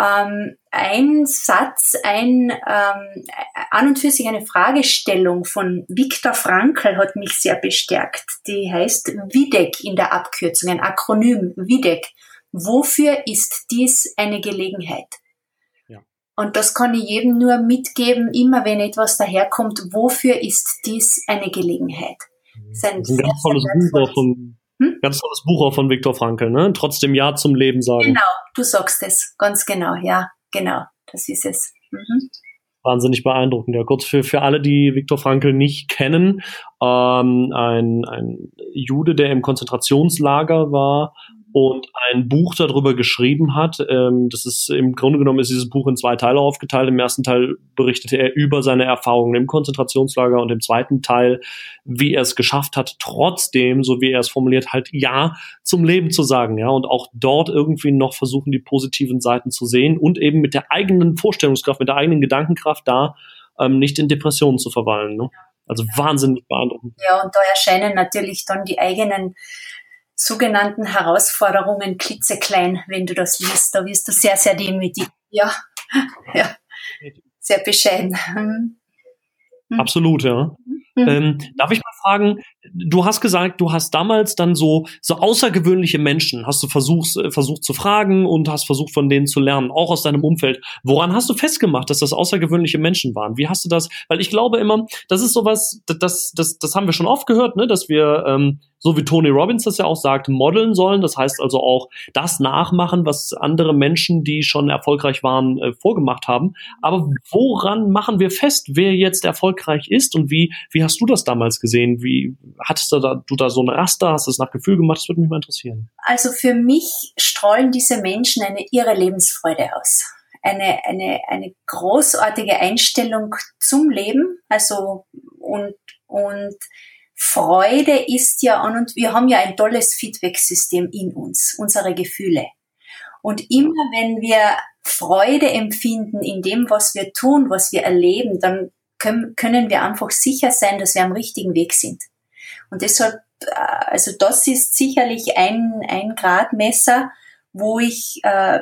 ähm, 0.00 0.56
ein 0.70 1.26
Satz, 1.26 1.94
ein 2.04 2.50
ähm, 2.50 3.24
an 3.70 3.88
und 3.88 3.98
für 3.98 4.10
sich 4.10 4.26
eine 4.26 4.46
Fragestellung 4.46 5.44
von 5.44 5.84
Viktor 5.88 6.34
Frankl 6.34 6.96
hat 6.96 7.16
mich 7.16 7.32
sehr 7.32 7.56
bestärkt. 7.56 8.24
Die 8.46 8.70
heißt 8.72 9.08
WIDEC 9.08 9.80
in 9.84 9.96
der 9.96 10.12
Abkürzung, 10.12 10.70
ein 10.70 10.80
Akronym 10.80 11.52
WIDEC. 11.56 12.06
Wofür 12.52 13.26
ist 13.26 13.66
dies 13.70 14.14
eine 14.16 14.40
Gelegenheit? 14.40 15.06
Ja. 15.88 15.98
Und 16.34 16.56
das 16.56 16.74
kann 16.74 16.94
ich 16.94 17.04
jedem 17.04 17.38
nur 17.38 17.58
mitgeben, 17.58 18.32
immer 18.32 18.64
wenn 18.64 18.80
etwas 18.80 19.18
daherkommt, 19.18 19.80
wofür 19.92 20.40
ist 20.40 20.80
dies 20.86 21.24
eine 21.26 21.50
Gelegenheit? 21.50 22.16
Das 22.68 22.78
ist 22.78 22.84
ein, 22.86 23.02
das 23.02 23.10
ist 23.10 23.18
ein 23.18 23.24
ganz 23.24 23.42
tolles 23.42 23.64
Buch 23.92 24.14
von 24.14 24.59
hm? 24.80 24.98
Ganz 25.02 25.18
tolles 25.18 25.42
Buch 25.44 25.66
auch 25.66 25.74
von 25.74 25.90
Viktor 25.90 26.14
Frankl, 26.14 26.50
ne? 26.50 26.72
Trotzdem 26.72 27.14
Ja 27.14 27.34
zum 27.34 27.54
Leben 27.54 27.82
sagen. 27.82 28.04
Genau, 28.04 28.20
du 28.54 28.62
sagst 28.62 29.02
es, 29.02 29.34
ganz 29.38 29.66
genau, 29.66 29.94
ja, 30.02 30.28
genau, 30.52 30.82
das 31.12 31.28
ist 31.28 31.44
es. 31.44 31.72
Mhm. 31.90 32.30
Wahnsinnig 32.82 33.22
beeindruckend. 33.22 33.76
Ja, 33.76 33.84
kurz 33.84 34.06
für, 34.06 34.22
für 34.22 34.40
alle, 34.40 34.60
die 34.60 34.94
Viktor 34.94 35.18
Frankl 35.18 35.52
nicht 35.52 35.90
kennen, 35.90 36.40
ähm, 36.82 37.52
ein, 37.54 38.04
ein 38.06 38.52
Jude, 38.72 39.14
der 39.14 39.30
im 39.30 39.42
Konzentrationslager 39.42 40.72
war 40.72 41.14
und 41.52 41.88
ein 42.10 42.28
Buch 42.28 42.54
darüber 42.54 42.94
geschrieben 42.94 43.54
hat. 43.54 43.78
Ähm, 43.88 44.28
das 44.30 44.46
ist 44.46 44.70
im 44.70 44.94
Grunde 44.94 45.18
genommen 45.18 45.38
ist 45.40 45.50
dieses 45.50 45.68
Buch 45.68 45.88
in 45.88 45.96
zwei 45.96 46.16
Teile 46.16 46.40
aufgeteilt. 46.40 46.88
Im 46.88 46.98
ersten 46.98 47.22
Teil 47.22 47.56
berichtete 47.76 48.16
er 48.16 48.34
über 48.34 48.62
seine 48.62 48.84
Erfahrungen 48.84 49.34
im 49.34 49.46
Konzentrationslager 49.46 50.40
und 50.40 50.50
im 50.50 50.60
zweiten 50.60 51.02
Teil, 51.02 51.40
wie 51.84 52.14
er 52.14 52.22
es 52.22 52.36
geschafft 52.36 52.76
hat, 52.76 52.96
trotzdem, 52.98 53.82
so 53.82 54.00
wie 54.00 54.12
er 54.12 54.20
es 54.20 54.28
formuliert, 54.28 54.72
halt 54.72 54.88
Ja 54.92 55.34
zum 55.62 55.84
Leben 55.84 56.10
zu 56.10 56.22
sagen, 56.22 56.58
ja, 56.58 56.68
und 56.68 56.86
auch 56.86 57.08
dort 57.12 57.48
irgendwie 57.48 57.92
noch 57.92 58.14
versuchen, 58.14 58.52
die 58.52 58.58
positiven 58.58 59.20
Seiten 59.20 59.50
zu 59.50 59.66
sehen 59.66 59.98
und 59.98 60.18
eben 60.18 60.40
mit 60.40 60.54
der 60.54 60.70
eigenen 60.70 61.16
Vorstellungskraft, 61.16 61.80
mit 61.80 61.88
der 61.88 61.96
eigenen 61.96 62.20
Gedankenkraft 62.20 62.86
da 62.86 63.14
ähm, 63.58 63.78
nicht 63.78 63.98
in 63.98 64.08
Depressionen 64.08 64.58
zu 64.58 64.70
verweilen. 64.70 65.16
Ne? 65.16 65.30
Also 65.66 65.84
wahnsinnig 65.94 66.46
beeindruckend. 66.48 66.94
Ja, 67.08 67.22
und 67.22 67.34
da 67.34 67.40
erscheinen 67.48 67.94
natürlich 67.94 68.44
dann 68.44 68.64
die 68.64 68.80
eigenen 68.80 69.36
sogenannten 70.22 70.84
Herausforderungen 70.84 71.96
klitzeklein, 71.96 72.82
wenn 72.88 73.06
du 73.06 73.14
das 73.14 73.40
liest. 73.40 73.74
Da 73.74 73.86
wirst 73.86 74.06
du 74.06 74.12
sehr, 74.12 74.36
sehr 74.36 74.54
demütig. 74.54 75.06
Ja, 75.30 75.50
ja. 76.34 76.56
sehr 77.38 77.60
bescheiden. 77.64 78.14
Hm. 78.34 78.76
Hm. 79.70 79.80
Absolut, 79.80 80.22
ja. 80.24 80.54
Mhm. 80.96 81.08
Ähm, 81.08 81.38
darf 81.56 81.70
ich 81.70 81.78
mal 81.78 81.92
fragen, 82.02 82.40
du 82.74 83.04
hast 83.04 83.20
gesagt, 83.20 83.60
du 83.60 83.72
hast 83.72 83.94
damals 83.94 84.34
dann 84.34 84.54
so, 84.54 84.86
so 85.00 85.14
außergewöhnliche 85.14 85.98
Menschen, 85.98 86.46
hast 86.46 86.62
du 86.62 86.66
versucht, 86.66 87.16
äh, 87.16 87.30
versucht 87.30 87.64
zu 87.64 87.72
fragen 87.72 88.26
und 88.26 88.48
hast 88.48 88.66
versucht 88.66 88.92
von 88.92 89.08
denen 89.08 89.26
zu 89.26 89.40
lernen, 89.40 89.70
auch 89.70 89.90
aus 89.90 90.02
deinem 90.02 90.24
Umfeld. 90.24 90.60
Woran 90.82 91.14
hast 91.14 91.30
du 91.30 91.34
festgemacht, 91.34 91.88
dass 91.88 92.00
das 92.00 92.12
außergewöhnliche 92.12 92.78
Menschen 92.78 93.14
waren? 93.14 93.38
Wie 93.38 93.48
hast 93.48 93.64
du 93.64 93.68
das? 93.70 93.88
Weil 94.08 94.20
ich 94.20 94.28
glaube 94.28 94.58
immer, 94.58 94.84
das 95.08 95.22
ist 95.22 95.32
sowas, 95.32 95.80
das, 95.86 96.32
das, 96.32 96.58
das 96.58 96.74
haben 96.74 96.86
wir 96.86 96.92
schon 96.92 97.06
oft 97.06 97.26
gehört, 97.26 97.56
ne, 97.56 97.66
dass 97.66 97.88
wir, 97.88 98.24
ähm, 98.26 98.60
so 98.80 98.96
wie 98.96 99.04
Tony 99.04 99.28
Robbins 99.28 99.64
das 99.64 99.78
ja 99.78 99.84
auch 99.84 99.96
sagt, 99.96 100.28
modeln 100.28 100.74
sollen. 100.74 101.02
Das 101.02 101.16
heißt 101.16 101.40
also 101.40 101.60
auch 101.60 101.88
das 102.14 102.40
nachmachen, 102.40 103.04
was 103.04 103.32
andere 103.34 103.74
Menschen, 103.74 104.24
die 104.24 104.42
schon 104.42 104.70
erfolgreich 104.70 105.22
waren, 105.22 105.58
äh, 105.58 105.72
vorgemacht 105.74 106.26
haben. 106.28 106.54
Aber 106.82 107.10
woran 107.30 107.90
machen 107.90 108.18
wir 108.18 108.30
fest, 108.30 108.68
wer 108.72 108.94
jetzt 108.94 109.24
erfolgreich 109.24 109.88
ist 109.90 110.14
und 110.14 110.30
wie, 110.30 110.52
wie 110.70 110.82
hast 110.82 111.00
du 111.00 111.06
das 111.06 111.24
damals 111.24 111.60
gesehen? 111.60 112.02
Wie 112.02 112.36
hattest 112.58 112.90
du 112.90 112.98
da, 112.98 113.22
du 113.26 113.36
da 113.36 113.50
so 113.50 113.62
ein 113.62 113.68
Raster? 113.68 114.12
Hast 114.12 114.26
du 114.26 114.30
es 114.30 114.38
nach 114.38 114.50
Gefühl 114.50 114.78
gemacht? 114.78 114.98
Das 114.98 115.08
würde 115.08 115.20
mich 115.20 115.30
mal 115.30 115.36
interessieren. 115.36 115.90
Also 115.98 116.30
für 116.32 116.54
mich 116.54 117.12
strahlen 117.18 117.70
diese 117.70 118.00
Menschen 118.00 118.42
eine 118.42 118.64
ihre 118.70 118.94
Lebensfreude 118.94 119.68
aus. 119.78 120.04
Eine, 120.42 120.84
eine, 120.86 121.20
eine 121.28 121.52
großartige 121.66 122.58
Einstellung 122.58 123.34
zum 123.58 123.90
Leben, 123.90 124.38
also 124.48 125.04
und, 125.38 125.74
und 126.06 126.56
Freude 127.22 128.06
ist 128.06 128.42
ja 128.42 128.62
und 128.64 128.96
wir 128.96 129.12
haben 129.12 129.28
ja 129.28 129.40
ein 129.40 129.54
tolles 129.54 129.94
Feedback-System 129.94 130.88
in 130.90 131.12
uns, 131.12 131.54
unsere 131.58 131.94
Gefühle. 131.94 132.46
Und 133.20 133.50
immer 133.50 133.74
wenn 133.92 134.22
wir 134.22 134.56
Freude 134.82 135.50
empfinden 135.50 136.22
in 136.22 136.40
dem, 136.40 136.70
was 136.70 136.94
wir 136.94 137.12
tun, 137.12 137.50
was 137.50 137.72
wir 137.72 137.82
erleben, 137.82 138.40
dann 138.40 138.70
können, 138.98 139.36
können 139.36 139.68
wir 139.68 139.82
einfach 139.82 140.10
sicher 140.10 140.50
sein, 140.50 140.78
dass 140.78 140.94
wir 140.94 141.04
am 141.04 141.12
richtigen 141.12 141.54
Weg 141.54 141.74
sind. 141.74 142.02
Und 142.70 142.80
deshalb, 142.80 143.20
äh, 143.42 143.50
also 143.54 144.12
das 144.18 144.46
ist 144.46 144.74
sicherlich 144.74 145.36
ein, 145.36 145.82
ein 145.86 146.14
Gradmesser, 146.16 147.12
wo 147.52 147.78
ich, 147.78 148.20
äh, 148.22 148.60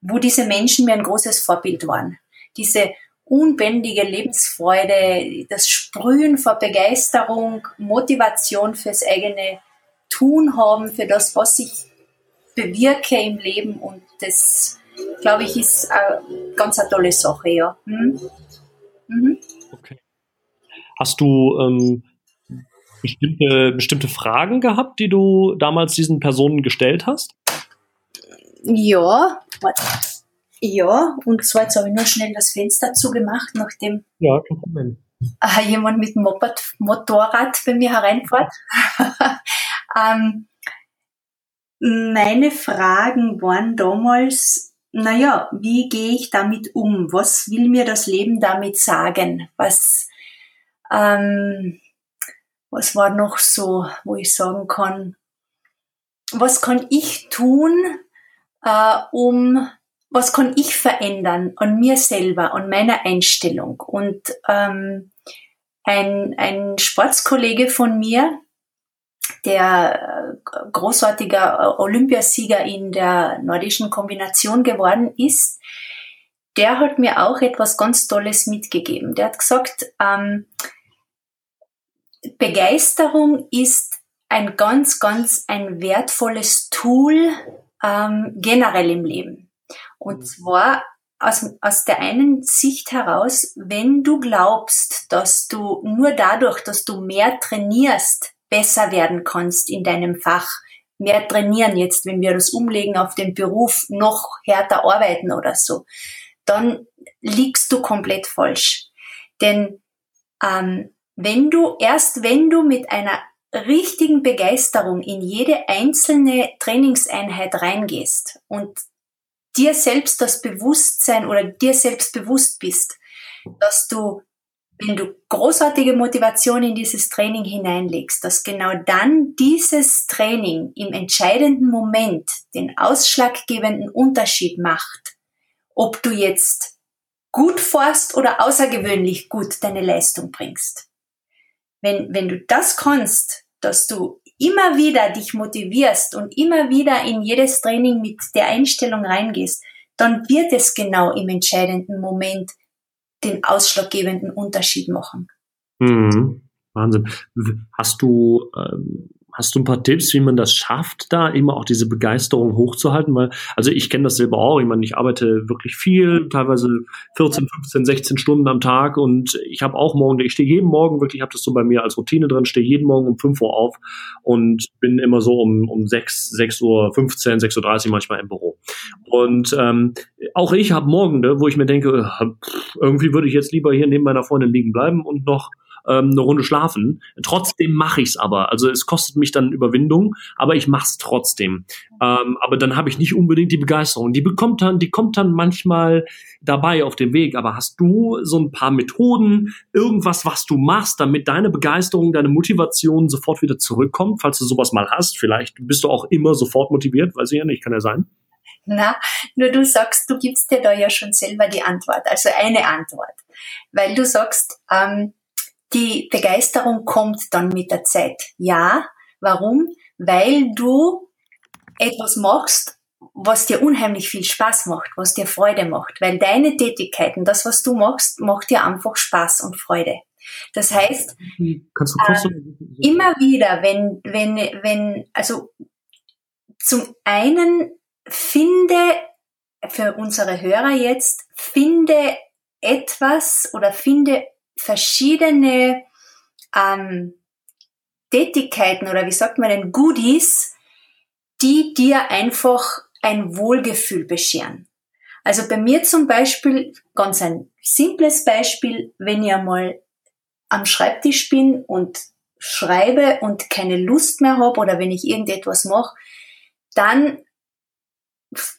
wo 0.00 0.18
diese 0.18 0.46
Menschen 0.46 0.86
mir 0.86 0.94
ein 0.94 1.04
großes 1.04 1.40
Vorbild 1.40 1.86
waren. 1.86 2.18
Diese 2.56 2.94
unbändige 3.30 4.02
Lebensfreude, 4.02 5.46
das 5.48 5.68
Sprühen 5.68 6.36
vor 6.36 6.56
Begeisterung, 6.56 7.66
Motivation 7.78 8.74
fürs 8.74 9.06
eigene 9.06 9.60
Tun 10.08 10.56
haben, 10.56 10.90
für 10.90 11.06
das, 11.06 11.36
was 11.36 11.60
ich 11.60 11.70
bewirke 12.56 13.16
im 13.16 13.38
Leben. 13.38 13.74
Und 13.74 14.02
das, 14.20 14.80
glaube 15.20 15.44
ich, 15.44 15.56
ist 15.56 15.88
eine 15.92 16.22
ganz 16.56 16.80
eine 16.80 16.90
tolle 16.90 17.12
Sache, 17.12 17.50
ja. 17.50 17.76
Hm? 17.84 18.20
Mhm. 19.06 19.38
Okay. 19.72 19.98
Hast 20.98 21.20
du 21.20 21.56
ähm, 21.60 22.02
bestimmte, 23.00 23.72
bestimmte 23.72 24.08
Fragen 24.08 24.60
gehabt, 24.60 24.98
die 24.98 25.08
du 25.08 25.54
damals 25.54 25.94
diesen 25.94 26.18
Personen 26.18 26.62
gestellt 26.64 27.06
hast? 27.06 27.32
Ja, 28.64 29.40
warte. 29.60 29.82
Ja, 30.60 31.16
und 31.24 31.44
zwar 31.44 31.62
jetzt 31.62 31.76
habe 31.76 31.88
ich 31.88 31.94
nur 31.94 32.04
schnell 32.04 32.32
das 32.34 32.52
Fenster 32.52 32.92
zugemacht, 32.92 33.50
nachdem 33.54 34.04
ja. 34.18 34.40
Äh, 35.40 35.68
jemand 35.68 35.98
mit 35.98 36.14
dem 36.14 36.22
Moped, 36.22 36.74
Motorrad 36.78 37.58
bei 37.66 37.74
mir 37.74 37.90
hereinfährt. 37.90 38.52
ähm, 39.96 40.48
meine 41.80 42.50
Fragen 42.50 43.40
waren 43.40 43.76
damals, 43.76 44.74
naja, 44.92 45.48
wie 45.52 45.88
gehe 45.88 46.14
ich 46.14 46.30
damit 46.30 46.74
um? 46.74 47.12
Was 47.12 47.48
will 47.50 47.68
mir 47.68 47.84
das 47.84 48.06
Leben 48.06 48.40
damit 48.40 48.78
sagen? 48.78 49.48
Was, 49.56 50.08
ähm, 50.90 51.80
was 52.70 52.94
war 52.96 53.10
noch 53.10 53.38
so, 53.38 53.86
wo 54.04 54.16
ich 54.16 54.34
sagen 54.34 54.66
kann, 54.68 55.16
was 56.32 56.60
kann 56.60 56.86
ich 56.90 57.28
tun, 57.30 57.72
äh, 58.62 58.98
um 59.12 59.70
was 60.10 60.32
kann 60.32 60.54
ich 60.56 60.76
verändern 60.76 61.52
an 61.56 61.78
mir 61.78 61.96
selber, 61.96 62.52
an 62.52 62.68
meiner 62.68 63.06
Einstellung. 63.06 63.80
Und 63.80 64.34
ähm, 64.48 65.12
ein, 65.84 66.34
ein 66.36 66.78
Sportskollege 66.78 67.68
von 67.68 67.98
mir, 67.98 68.40
der 69.44 70.36
äh, 70.44 70.70
großartiger 70.72 71.78
Olympiasieger 71.78 72.64
in 72.64 72.90
der 72.90 73.38
nordischen 73.42 73.90
Kombination 73.90 74.64
geworden 74.64 75.14
ist, 75.16 75.60
der 76.56 76.80
hat 76.80 76.98
mir 76.98 77.22
auch 77.22 77.40
etwas 77.40 77.76
ganz 77.76 78.08
Tolles 78.08 78.48
mitgegeben. 78.48 79.14
Der 79.14 79.26
hat 79.26 79.38
gesagt, 79.38 79.86
ähm, 80.00 80.46
Begeisterung 82.38 83.46
ist 83.50 84.00
ein 84.28 84.56
ganz, 84.56 84.98
ganz 84.98 85.44
ein 85.46 85.80
wertvolles 85.80 86.68
Tool 86.70 87.30
ähm, 87.82 88.32
generell 88.36 88.90
im 88.90 89.04
Leben. 89.04 89.49
Und 90.00 90.20
mhm. 90.20 90.24
zwar 90.24 90.84
aus, 91.20 91.44
aus 91.60 91.84
der 91.84 92.00
einen 92.00 92.42
Sicht 92.42 92.92
heraus, 92.92 93.52
wenn 93.56 94.02
du 94.02 94.18
glaubst, 94.18 95.12
dass 95.12 95.46
du 95.46 95.82
nur 95.84 96.12
dadurch, 96.12 96.62
dass 96.62 96.84
du 96.84 97.02
mehr 97.02 97.38
trainierst, 97.40 98.32
besser 98.48 98.90
werden 98.90 99.22
kannst 99.22 99.70
in 99.70 99.84
deinem 99.84 100.20
Fach, 100.20 100.48
mehr 100.98 101.28
trainieren 101.28 101.76
jetzt, 101.76 102.06
wenn 102.06 102.20
wir 102.20 102.34
das 102.34 102.50
umlegen 102.50 102.96
auf 102.96 103.14
den 103.14 103.34
Beruf, 103.34 103.84
noch 103.88 104.28
härter 104.44 104.84
arbeiten 104.84 105.32
oder 105.32 105.54
so, 105.54 105.84
dann 106.44 106.86
liegst 107.20 107.70
du 107.70 107.80
komplett 107.80 108.26
falsch. 108.26 108.86
Denn 109.40 109.82
ähm, 110.42 110.94
wenn 111.16 111.50
du 111.50 111.76
erst 111.78 112.22
wenn 112.22 112.50
du 112.50 112.62
mit 112.62 112.90
einer 112.90 113.20
richtigen 113.52 114.22
Begeisterung 114.22 115.02
in 115.02 115.20
jede 115.20 115.68
einzelne 115.68 116.50
Trainingseinheit 116.60 117.60
reingehst 117.60 118.40
und 118.46 118.78
dir 119.56 119.74
selbst 119.74 120.20
das 120.20 120.40
Bewusstsein 120.40 121.26
oder 121.26 121.44
dir 121.44 121.74
selbst 121.74 122.12
bewusst 122.12 122.58
bist, 122.58 122.96
dass 123.58 123.88
du, 123.88 124.22
wenn 124.78 124.96
du 124.96 125.14
großartige 125.28 125.94
Motivation 125.94 126.62
in 126.62 126.74
dieses 126.74 127.08
Training 127.08 127.44
hineinlegst, 127.44 128.22
dass 128.24 128.42
genau 128.42 128.72
dann 128.86 129.34
dieses 129.36 130.06
Training 130.06 130.72
im 130.74 130.92
entscheidenden 130.92 131.70
Moment 131.70 132.30
den 132.54 132.76
ausschlaggebenden 132.78 133.90
Unterschied 133.90 134.58
macht, 134.58 135.16
ob 135.74 136.02
du 136.02 136.10
jetzt 136.10 136.78
gut 137.32 137.60
forst 137.60 138.16
oder 138.16 138.44
außergewöhnlich 138.44 139.28
gut 139.28 139.62
deine 139.62 139.82
Leistung 139.82 140.30
bringst. 140.30 140.88
Wenn, 141.80 142.12
wenn 142.12 142.28
du 142.28 142.40
das 142.40 142.76
kannst, 142.76 143.44
dass 143.60 143.86
du 143.86 144.19
immer 144.40 144.76
wieder 144.76 145.10
dich 145.10 145.34
motivierst 145.34 146.16
und 146.16 146.36
immer 146.36 146.70
wieder 146.70 147.04
in 147.04 147.22
jedes 147.22 147.60
Training 147.60 148.00
mit 148.00 148.18
der 148.34 148.48
Einstellung 148.48 149.04
reingehst, 149.04 149.62
dann 149.96 150.22
wird 150.28 150.52
es 150.52 150.74
genau 150.74 151.12
im 151.12 151.28
entscheidenden 151.28 152.00
Moment 152.00 152.50
den 153.22 153.44
ausschlaggebenden 153.44 154.30
Unterschied 154.30 154.88
machen. 154.88 155.28
Mhm. 155.78 156.48
Wahnsinn. 156.72 157.06
Hast 157.76 158.00
du 158.00 158.50
ähm, 158.56 159.10
Hast 159.32 159.54
du 159.54 159.60
ein 159.60 159.64
paar 159.64 159.82
Tipps, 159.82 160.12
wie 160.14 160.20
man 160.20 160.36
das 160.36 160.54
schafft, 160.54 161.12
da 161.12 161.28
immer 161.28 161.56
auch 161.56 161.64
diese 161.64 161.88
Begeisterung 161.88 162.56
hochzuhalten? 162.56 163.14
Weil, 163.14 163.30
also 163.56 163.70
ich 163.70 163.90
kenne 163.90 164.04
das 164.04 164.16
selber 164.16 164.38
auch. 164.38 164.60
Ich 164.60 164.66
meine, 164.66 164.84
ich 164.84 164.96
arbeite 164.96 165.48
wirklich 165.48 165.76
viel, 165.76 166.28
teilweise 166.28 166.68
14, 167.16 167.48
15, 167.48 167.84
16 167.84 168.18
Stunden 168.18 168.48
am 168.48 168.60
Tag 168.60 168.96
und 168.96 169.38
ich 169.48 169.62
habe 169.62 169.74
auch 169.74 169.94
morgen, 169.94 170.20
ich 170.20 170.32
stehe 170.32 170.48
jeden 170.48 170.68
Morgen 170.68 171.00
wirklich, 171.00 171.18
ich 171.18 171.22
habe 171.22 171.32
das 171.32 171.42
so 171.42 171.52
bei 171.52 171.64
mir 171.64 171.82
als 171.82 171.96
Routine 171.96 172.28
drin, 172.28 172.44
stehe 172.44 172.66
jeden 172.66 172.86
Morgen 172.86 173.08
um 173.08 173.18
5 173.18 173.40
Uhr 173.40 173.54
auf 173.56 173.76
und 174.22 174.66
bin 174.80 174.98
immer 174.98 175.20
so 175.20 175.40
um, 175.40 175.68
um 175.68 175.86
6, 175.86 176.30
6 176.30 176.60
Uhr 176.62 176.92
15, 176.94 177.40
6 177.40 177.56
Uhr 177.56 177.62
30 177.62 177.90
manchmal 177.90 178.20
im 178.20 178.28
Büro. 178.28 178.58
Und 179.10 179.56
ähm, 179.58 179.94
auch 180.34 180.52
ich 180.52 180.72
habe 180.72 180.88
Morgende, 180.88 181.40
wo 181.40 181.48
ich 181.48 181.56
mir 181.56 181.66
denke, 181.66 182.10
äh, 182.20 182.26
irgendwie 182.80 183.12
würde 183.12 183.28
ich 183.28 183.34
jetzt 183.34 183.52
lieber 183.52 183.72
hier 183.72 183.86
neben 183.86 184.04
meiner 184.04 184.22
Freundin 184.22 184.52
liegen 184.52 184.72
bleiben 184.72 185.04
und 185.04 185.26
noch 185.26 185.50
ähm, 185.86 186.10
eine 186.10 186.20
Runde 186.20 186.44
schlafen. 186.44 187.02
Trotzdem 187.22 187.72
mache 187.72 188.02
ich 188.02 188.10
es 188.10 188.16
aber. 188.16 188.50
Also 188.50 188.70
es 188.70 188.86
kostet 188.86 189.16
mich 189.16 189.32
dann 189.32 189.52
Überwindung, 189.52 190.14
aber 190.36 190.54
ich 190.54 190.68
mache 190.68 190.84
es 190.84 190.98
trotzdem. 190.98 191.64
Ähm, 192.02 192.38
aber 192.40 192.56
dann 192.56 192.76
habe 192.76 192.88
ich 192.88 192.98
nicht 192.98 193.14
unbedingt 193.14 193.52
die 193.52 193.56
Begeisterung. 193.56 194.12
Die 194.12 194.20
bekommt 194.20 194.62
dann, 194.62 194.78
die 194.78 194.90
kommt 194.90 195.16
dann 195.16 195.32
manchmal 195.32 196.04
dabei 196.40 196.84
auf 196.84 196.96
dem 196.96 197.12
Weg. 197.12 197.36
Aber 197.36 197.56
hast 197.56 197.78
du 197.78 198.18
so 198.22 198.38
ein 198.38 198.50
paar 198.50 198.70
Methoden, 198.70 199.54
irgendwas, 199.72 200.24
was 200.24 200.46
du 200.46 200.56
machst, 200.56 201.00
damit 201.00 201.28
deine 201.28 201.50
Begeisterung, 201.50 202.12
deine 202.12 202.28
Motivation 202.28 203.08
sofort 203.08 203.42
wieder 203.42 203.58
zurückkommt, 203.58 204.20
falls 204.22 204.38
du 204.38 204.44
sowas 204.44 204.72
mal 204.72 204.88
hast? 204.90 205.18
Vielleicht 205.18 205.56
bist 205.60 205.84
du 205.84 205.90
auch 205.90 206.06
immer 206.10 206.34
sofort 206.34 206.70
motiviert, 206.70 207.14
weiß 207.16 207.32
ich 207.32 207.38
ja 207.38 207.44
nicht, 207.44 207.62
kann 207.62 207.72
ja 207.72 207.80
sein. 207.80 208.06
Na, 208.66 208.96
nur 209.36 209.50
du 209.50 209.64
sagst, 209.64 210.08
du 210.10 210.18
gibst 210.18 210.50
dir 210.50 210.60
da 210.60 210.72
ja 210.72 210.90
schon 210.90 211.12
selber 211.12 211.48
die 211.48 211.62
Antwort, 211.62 212.02
also 212.06 212.28
eine 212.36 212.66
Antwort. 212.66 213.14
Weil 213.72 213.94
du 213.94 214.04
sagst, 214.04 214.60
ähm, 214.70 215.14
die 215.72 216.08
Begeisterung 216.10 216.84
kommt 216.84 217.22
dann 217.30 217.48
mit 217.48 217.70
der 217.70 217.84
Zeit. 217.84 218.20
Ja, 218.38 218.86
warum? 219.20 219.68
Weil 219.98 220.52
du 220.54 221.08
etwas 221.78 222.16
machst, 222.16 222.78
was 223.14 223.46
dir 223.46 223.62
unheimlich 223.62 224.08
viel 224.08 224.24
Spaß 224.24 224.66
macht, 224.66 224.90
was 224.96 225.14
dir 225.14 225.26
Freude 225.26 225.64
macht, 225.64 226.00
weil 226.00 226.18
deine 226.18 226.56
Tätigkeiten, 226.56 227.24
das, 227.24 227.44
was 227.44 227.62
du 227.62 227.74
machst, 227.74 228.20
macht 228.20 228.50
dir 228.50 228.64
einfach 228.64 228.96
Spaß 228.96 229.40
und 229.42 229.58
Freude. 229.58 230.00
Das 230.54 230.70
heißt, 230.70 231.16
Kannst 231.74 231.96
du 231.96 232.28
äh, 232.28 232.88
immer 232.88 233.14
wieder, 233.16 233.62
wenn, 233.62 234.00
wenn, 234.04 234.36
wenn, 234.62 235.08
also 235.12 235.50
zum 236.58 236.94
einen 237.04 237.72
finde 238.06 238.74
für 239.68 239.94
unsere 239.94 240.40
Hörer 240.40 240.72
jetzt, 240.72 241.26
finde 241.34 242.16
etwas 242.60 243.50
oder 243.54 243.72
finde 243.72 244.24
verschiedene 244.60 245.84
ähm, 246.54 247.14
Tätigkeiten 248.10 248.88
oder 248.88 249.06
wie 249.06 249.12
sagt 249.12 249.38
man 249.38 249.48
denn, 249.48 249.72
Goodies, 249.72 250.54
die 251.40 251.72
dir 251.74 252.10
einfach 252.10 252.82
ein 253.02 253.36
Wohlgefühl 253.36 254.04
bescheren. 254.04 254.68
Also 255.24 255.48
bei 255.48 255.56
mir 255.56 255.82
zum 255.82 256.06
Beispiel, 256.06 256.72
ganz 256.94 257.22
ein 257.22 257.50
simples 257.62 258.24
Beispiel, 258.24 258.94
wenn 258.98 259.22
ich 259.22 259.32
einmal 259.32 259.80
am 260.48 260.66
Schreibtisch 260.66 261.28
bin 261.28 261.64
und 261.66 261.98
schreibe 262.38 263.18
und 263.20 263.48
keine 263.50 263.76
Lust 263.76 264.20
mehr 264.20 264.38
habe 264.38 264.60
oder 264.60 264.78
wenn 264.78 264.90
ich 264.90 265.06
irgendetwas 265.06 265.64
mache, 265.64 265.94
dann 266.74 267.18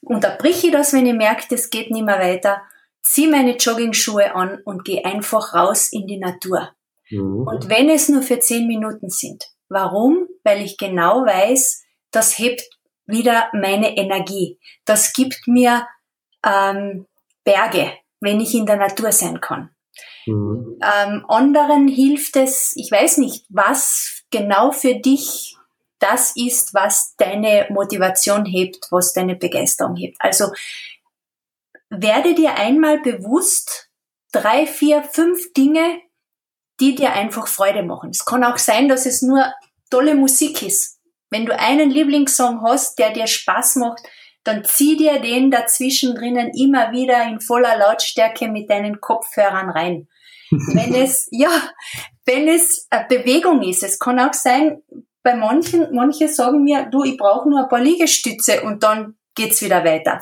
unterbrich 0.01 0.63
ich 0.63 0.71
das, 0.71 0.93
wenn 0.93 1.05
ich 1.05 1.13
merke, 1.13 1.45
das 1.49 1.69
geht 1.69 1.91
nicht 1.91 2.05
mehr 2.05 2.19
weiter, 2.19 2.61
zieh 3.01 3.27
meine 3.27 3.57
Jogging-Schuhe 3.57 4.35
an 4.35 4.59
und 4.63 4.85
gehe 4.85 5.05
einfach 5.05 5.53
raus 5.53 5.89
in 5.91 6.07
die 6.07 6.19
Natur. 6.19 6.69
Mhm. 7.09 7.47
Und 7.47 7.69
wenn 7.69 7.89
es 7.89 8.09
nur 8.09 8.21
für 8.21 8.39
zehn 8.39 8.67
Minuten 8.67 9.09
sind. 9.09 9.45
Warum? 9.69 10.27
Weil 10.43 10.61
ich 10.61 10.77
genau 10.77 11.25
weiß, 11.25 11.83
das 12.11 12.37
hebt 12.37 12.63
wieder 13.05 13.49
meine 13.53 13.97
Energie. 13.97 14.59
Das 14.85 15.13
gibt 15.13 15.47
mir 15.47 15.87
ähm, 16.45 17.07
Berge, 17.43 17.93
wenn 18.19 18.39
ich 18.39 18.53
in 18.53 18.65
der 18.65 18.77
Natur 18.77 19.11
sein 19.11 19.39
kann. 19.41 19.69
Mhm. 20.25 20.79
Ähm, 20.81 21.25
anderen 21.27 21.87
hilft 21.87 22.35
es, 22.35 22.73
ich 22.75 22.91
weiß 22.91 23.17
nicht, 23.17 23.45
was 23.49 24.23
genau 24.29 24.71
für 24.71 24.95
dich 24.95 25.57
das 25.99 26.35
ist, 26.35 26.73
was 26.73 27.15
deine 27.15 27.67
Motivation 27.69 28.43
hebt, 28.45 28.87
was 28.89 29.13
deine 29.13 29.35
Begeisterung 29.35 29.95
hebt. 29.95 30.17
Also 30.19 30.45
werde 31.91 32.33
dir 32.33 32.55
einmal 32.55 32.99
bewusst 32.99 33.89
drei, 34.31 34.65
vier, 34.65 35.03
fünf 35.03 35.53
Dinge, 35.53 35.99
die 36.79 36.95
dir 36.95 37.13
einfach 37.13 37.47
Freude 37.47 37.83
machen. 37.83 38.09
Es 38.09 38.25
kann 38.25 38.43
auch 38.43 38.57
sein, 38.57 38.87
dass 38.87 39.05
es 39.05 39.21
nur 39.21 39.53
tolle 39.91 40.15
Musik 40.15 40.63
ist. 40.63 40.99
Wenn 41.29 41.45
du 41.45 41.57
einen 41.57 41.91
Lieblingssong 41.91 42.61
hast, 42.63 42.97
der 42.97 43.11
dir 43.11 43.27
Spaß 43.27 43.75
macht, 43.75 44.01
dann 44.43 44.63
zieh 44.63 44.97
dir 44.97 45.19
den 45.19 45.51
dazwischen 45.51 46.15
drinnen 46.15 46.51
immer 46.57 46.91
wieder 46.91 47.23
in 47.25 47.39
voller 47.41 47.77
Lautstärke 47.77 48.47
mit 48.47 48.69
deinen 48.69 48.99
Kopfhörern 48.99 49.69
rein. 49.69 50.07
wenn 50.51 50.95
es, 50.95 51.27
ja, 51.31 51.51
wenn 52.25 52.47
es 52.47 52.87
Bewegung 53.07 53.61
ist, 53.61 53.83
es 53.83 53.99
kann 53.99 54.19
auch 54.19 54.33
sein, 54.33 54.81
bei 55.23 55.35
manchen, 55.35 55.93
manche 55.93 56.27
sagen 56.27 56.63
mir, 56.63 56.87
du, 56.91 57.03
ich 57.03 57.17
brauche 57.17 57.47
nur 57.47 57.63
ein 57.63 57.69
paar 57.69 57.79
Liegestütze 57.79 58.61
und 58.63 58.81
dann 58.83 59.17
geht's 59.35 59.61
wieder 59.61 59.85
weiter. 59.85 60.19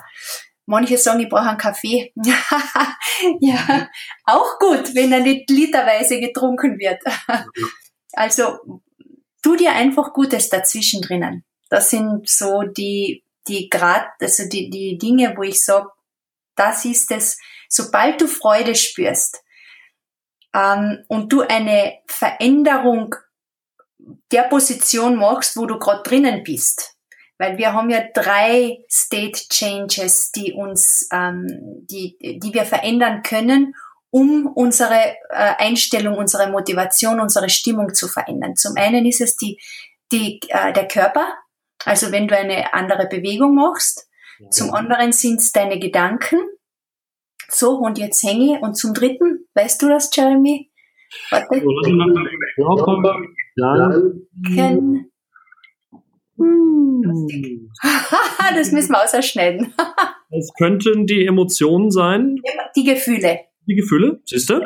Manche 0.69 0.99
sagen, 0.99 1.19
ich 1.19 1.29
brauche 1.29 1.49
einen 1.49 1.57
Kaffee. 1.57 2.13
ja, 3.39 3.89
auch 4.25 4.59
gut, 4.59 4.93
wenn 4.93 5.11
er 5.11 5.19
nicht 5.19 5.49
literweise 5.49 6.19
getrunken 6.19 6.77
wird. 6.77 7.01
also, 8.13 8.59
tu 9.41 9.55
dir 9.55 9.71
einfach 9.71 10.13
Gutes 10.13 10.47
dazwischen 10.47 11.01
drinnen. 11.01 11.43
Das 11.71 11.89
sind 11.89 12.29
so 12.29 12.61
die, 12.61 13.23
die 13.47 13.67
Grad, 13.67 14.09
also 14.21 14.47
die, 14.47 14.69
die 14.69 14.99
Dinge, 14.99 15.33
wo 15.35 15.41
ich 15.41 15.65
sage, 15.65 15.89
das 16.55 16.85
ist 16.85 17.09
es, 17.09 17.39
sobald 17.67 18.21
du 18.21 18.27
Freude 18.27 18.75
spürst 18.75 19.41
ähm, 20.53 21.03
und 21.07 21.33
du 21.33 21.41
eine 21.41 21.97
Veränderung 22.05 23.15
der 24.31 24.43
Position 24.43 25.15
machst, 25.15 25.57
wo 25.57 25.65
du 25.65 25.79
gerade 25.79 26.03
drinnen 26.03 26.43
bist. 26.43 26.98
Weil 27.39 27.57
wir 27.57 27.73
haben 27.73 27.89
ja 27.89 28.03
drei 28.13 28.83
State 28.91 29.47
Changes, 29.49 30.31
die 30.33 30.51
uns, 30.51 31.07
ähm, 31.11 31.47
die, 31.89 32.17
die 32.19 32.53
wir 32.53 32.65
verändern 32.65 33.23
können, 33.23 33.73
um 34.11 34.47
unsere 34.47 35.15
äh, 35.29 35.55
Einstellung, 35.57 36.17
unsere 36.17 36.51
Motivation, 36.51 37.21
unsere 37.21 37.49
Stimmung 37.49 37.93
zu 37.93 38.09
verändern. 38.09 38.57
Zum 38.57 38.75
einen 38.75 39.05
ist 39.05 39.21
es 39.21 39.37
die, 39.37 39.57
die, 40.11 40.41
äh, 40.49 40.73
der 40.73 40.87
Körper, 40.87 41.33
also 41.85 42.11
wenn 42.11 42.27
du 42.27 42.37
eine 42.37 42.73
andere 42.73 43.07
Bewegung 43.07 43.55
machst. 43.55 44.09
Ja. 44.39 44.49
Zum 44.49 44.73
anderen 44.73 45.13
sind 45.13 45.39
es 45.39 45.53
deine 45.53 45.79
Gedanken. 45.79 46.39
So, 47.47 47.77
und 47.77 47.97
jetzt 47.97 48.21
hänge 48.21 48.57
ich. 48.57 48.61
Und 48.61 48.75
zum 48.75 48.93
dritten, 48.93 49.47
weißt 49.53 49.81
du 49.81 49.87
das, 49.87 50.09
Jeremy? 50.13 50.69
Warte. 51.29 51.55
Danken. 53.55 55.08
Hm. 56.39 57.69
das 58.55 58.71
müssen 58.71 58.91
wir 58.91 59.03
ausschneiden. 59.03 59.73
Es 60.31 60.51
könnten 60.57 61.05
die 61.05 61.25
Emotionen 61.25 61.91
sein. 61.91 62.37
Die 62.75 62.83
Gefühle. 62.83 63.39
Die 63.67 63.75
Gefühle, 63.75 64.21
siehst 64.25 64.49
du? 64.49 64.61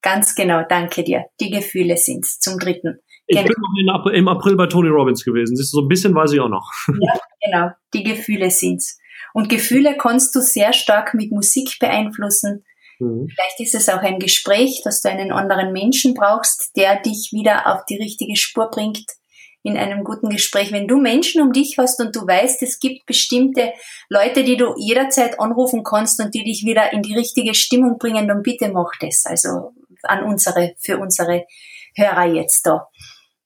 Ganz 0.00 0.34
genau, 0.34 0.62
danke 0.68 1.04
dir. 1.04 1.26
Die 1.40 1.50
Gefühle 1.50 1.96
sind 1.96 2.24
es 2.24 2.38
zum 2.40 2.58
dritten. 2.58 2.98
Ich 3.26 3.36
genau. 3.36 3.48
bin 3.48 3.86
noch 3.86 4.06
im 4.06 4.28
April 4.28 4.56
bei 4.56 4.66
Tony 4.66 4.88
Robbins 4.88 5.24
gewesen. 5.24 5.56
Siehst 5.56 5.72
du, 5.72 5.78
so 5.78 5.82
ein 5.82 5.88
bisschen 5.88 6.14
weiß 6.14 6.32
ich 6.32 6.40
auch 6.40 6.48
noch. 6.48 6.70
Ja, 6.88 7.20
genau. 7.44 7.70
Die 7.94 8.02
Gefühle 8.02 8.50
sind's. 8.50 8.98
Und 9.32 9.48
Gefühle 9.48 9.96
kannst 9.96 10.34
du 10.34 10.40
sehr 10.40 10.72
stark 10.72 11.14
mit 11.14 11.30
Musik 11.30 11.78
beeinflussen. 11.78 12.64
Mhm. 12.98 13.28
Vielleicht 13.28 13.60
ist 13.60 13.74
es 13.74 13.88
auch 13.88 14.02
ein 14.02 14.18
Gespräch, 14.18 14.82
dass 14.84 15.02
du 15.02 15.08
einen 15.08 15.32
anderen 15.32 15.72
Menschen 15.72 16.14
brauchst, 16.14 16.76
der 16.76 17.00
dich 17.00 17.30
wieder 17.32 17.72
auf 17.72 17.84
die 17.86 17.96
richtige 17.96 18.36
Spur 18.36 18.70
bringt 18.70 19.04
in 19.62 19.76
einem 19.76 20.04
guten 20.04 20.28
Gespräch. 20.28 20.72
Wenn 20.72 20.88
du 20.88 20.98
Menschen 20.98 21.42
um 21.42 21.52
dich 21.52 21.78
hast 21.78 22.00
und 22.00 22.14
du 22.16 22.26
weißt, 22.26 22.62
es 22.62 22.80
gibt 22.80 23.06
bestimmte 23.06 23.72
Leute, 24.08 24.44
die 24.44 24.56
du 24.56 24.74
jederzeit 24.76 25.38
anrufen 25.38 25.84
kannst 25.84 26.20
und 26.20 26.34
die 26.34 26.44
dich 26.44 26.64
wieder 26.64 26.92
in 26.92 27.02
die 27.02 27.14
richtige 27.14 27.54
Stimmung 27.54 27.98
bringen, 27.98 28.28
dann 28.28 28.42
bitte 28.42 28.68
mach 28.68 28.90
das. 29.00 29.24
Also 29.26 29.72
an 30.02 30.24
unsere, 30.24 30.74
für 30.78 30.98
unsere 30.98 31.46
Hörer 31.96 32.26
jetzt 32.26 32.66
da. 32.66 32.88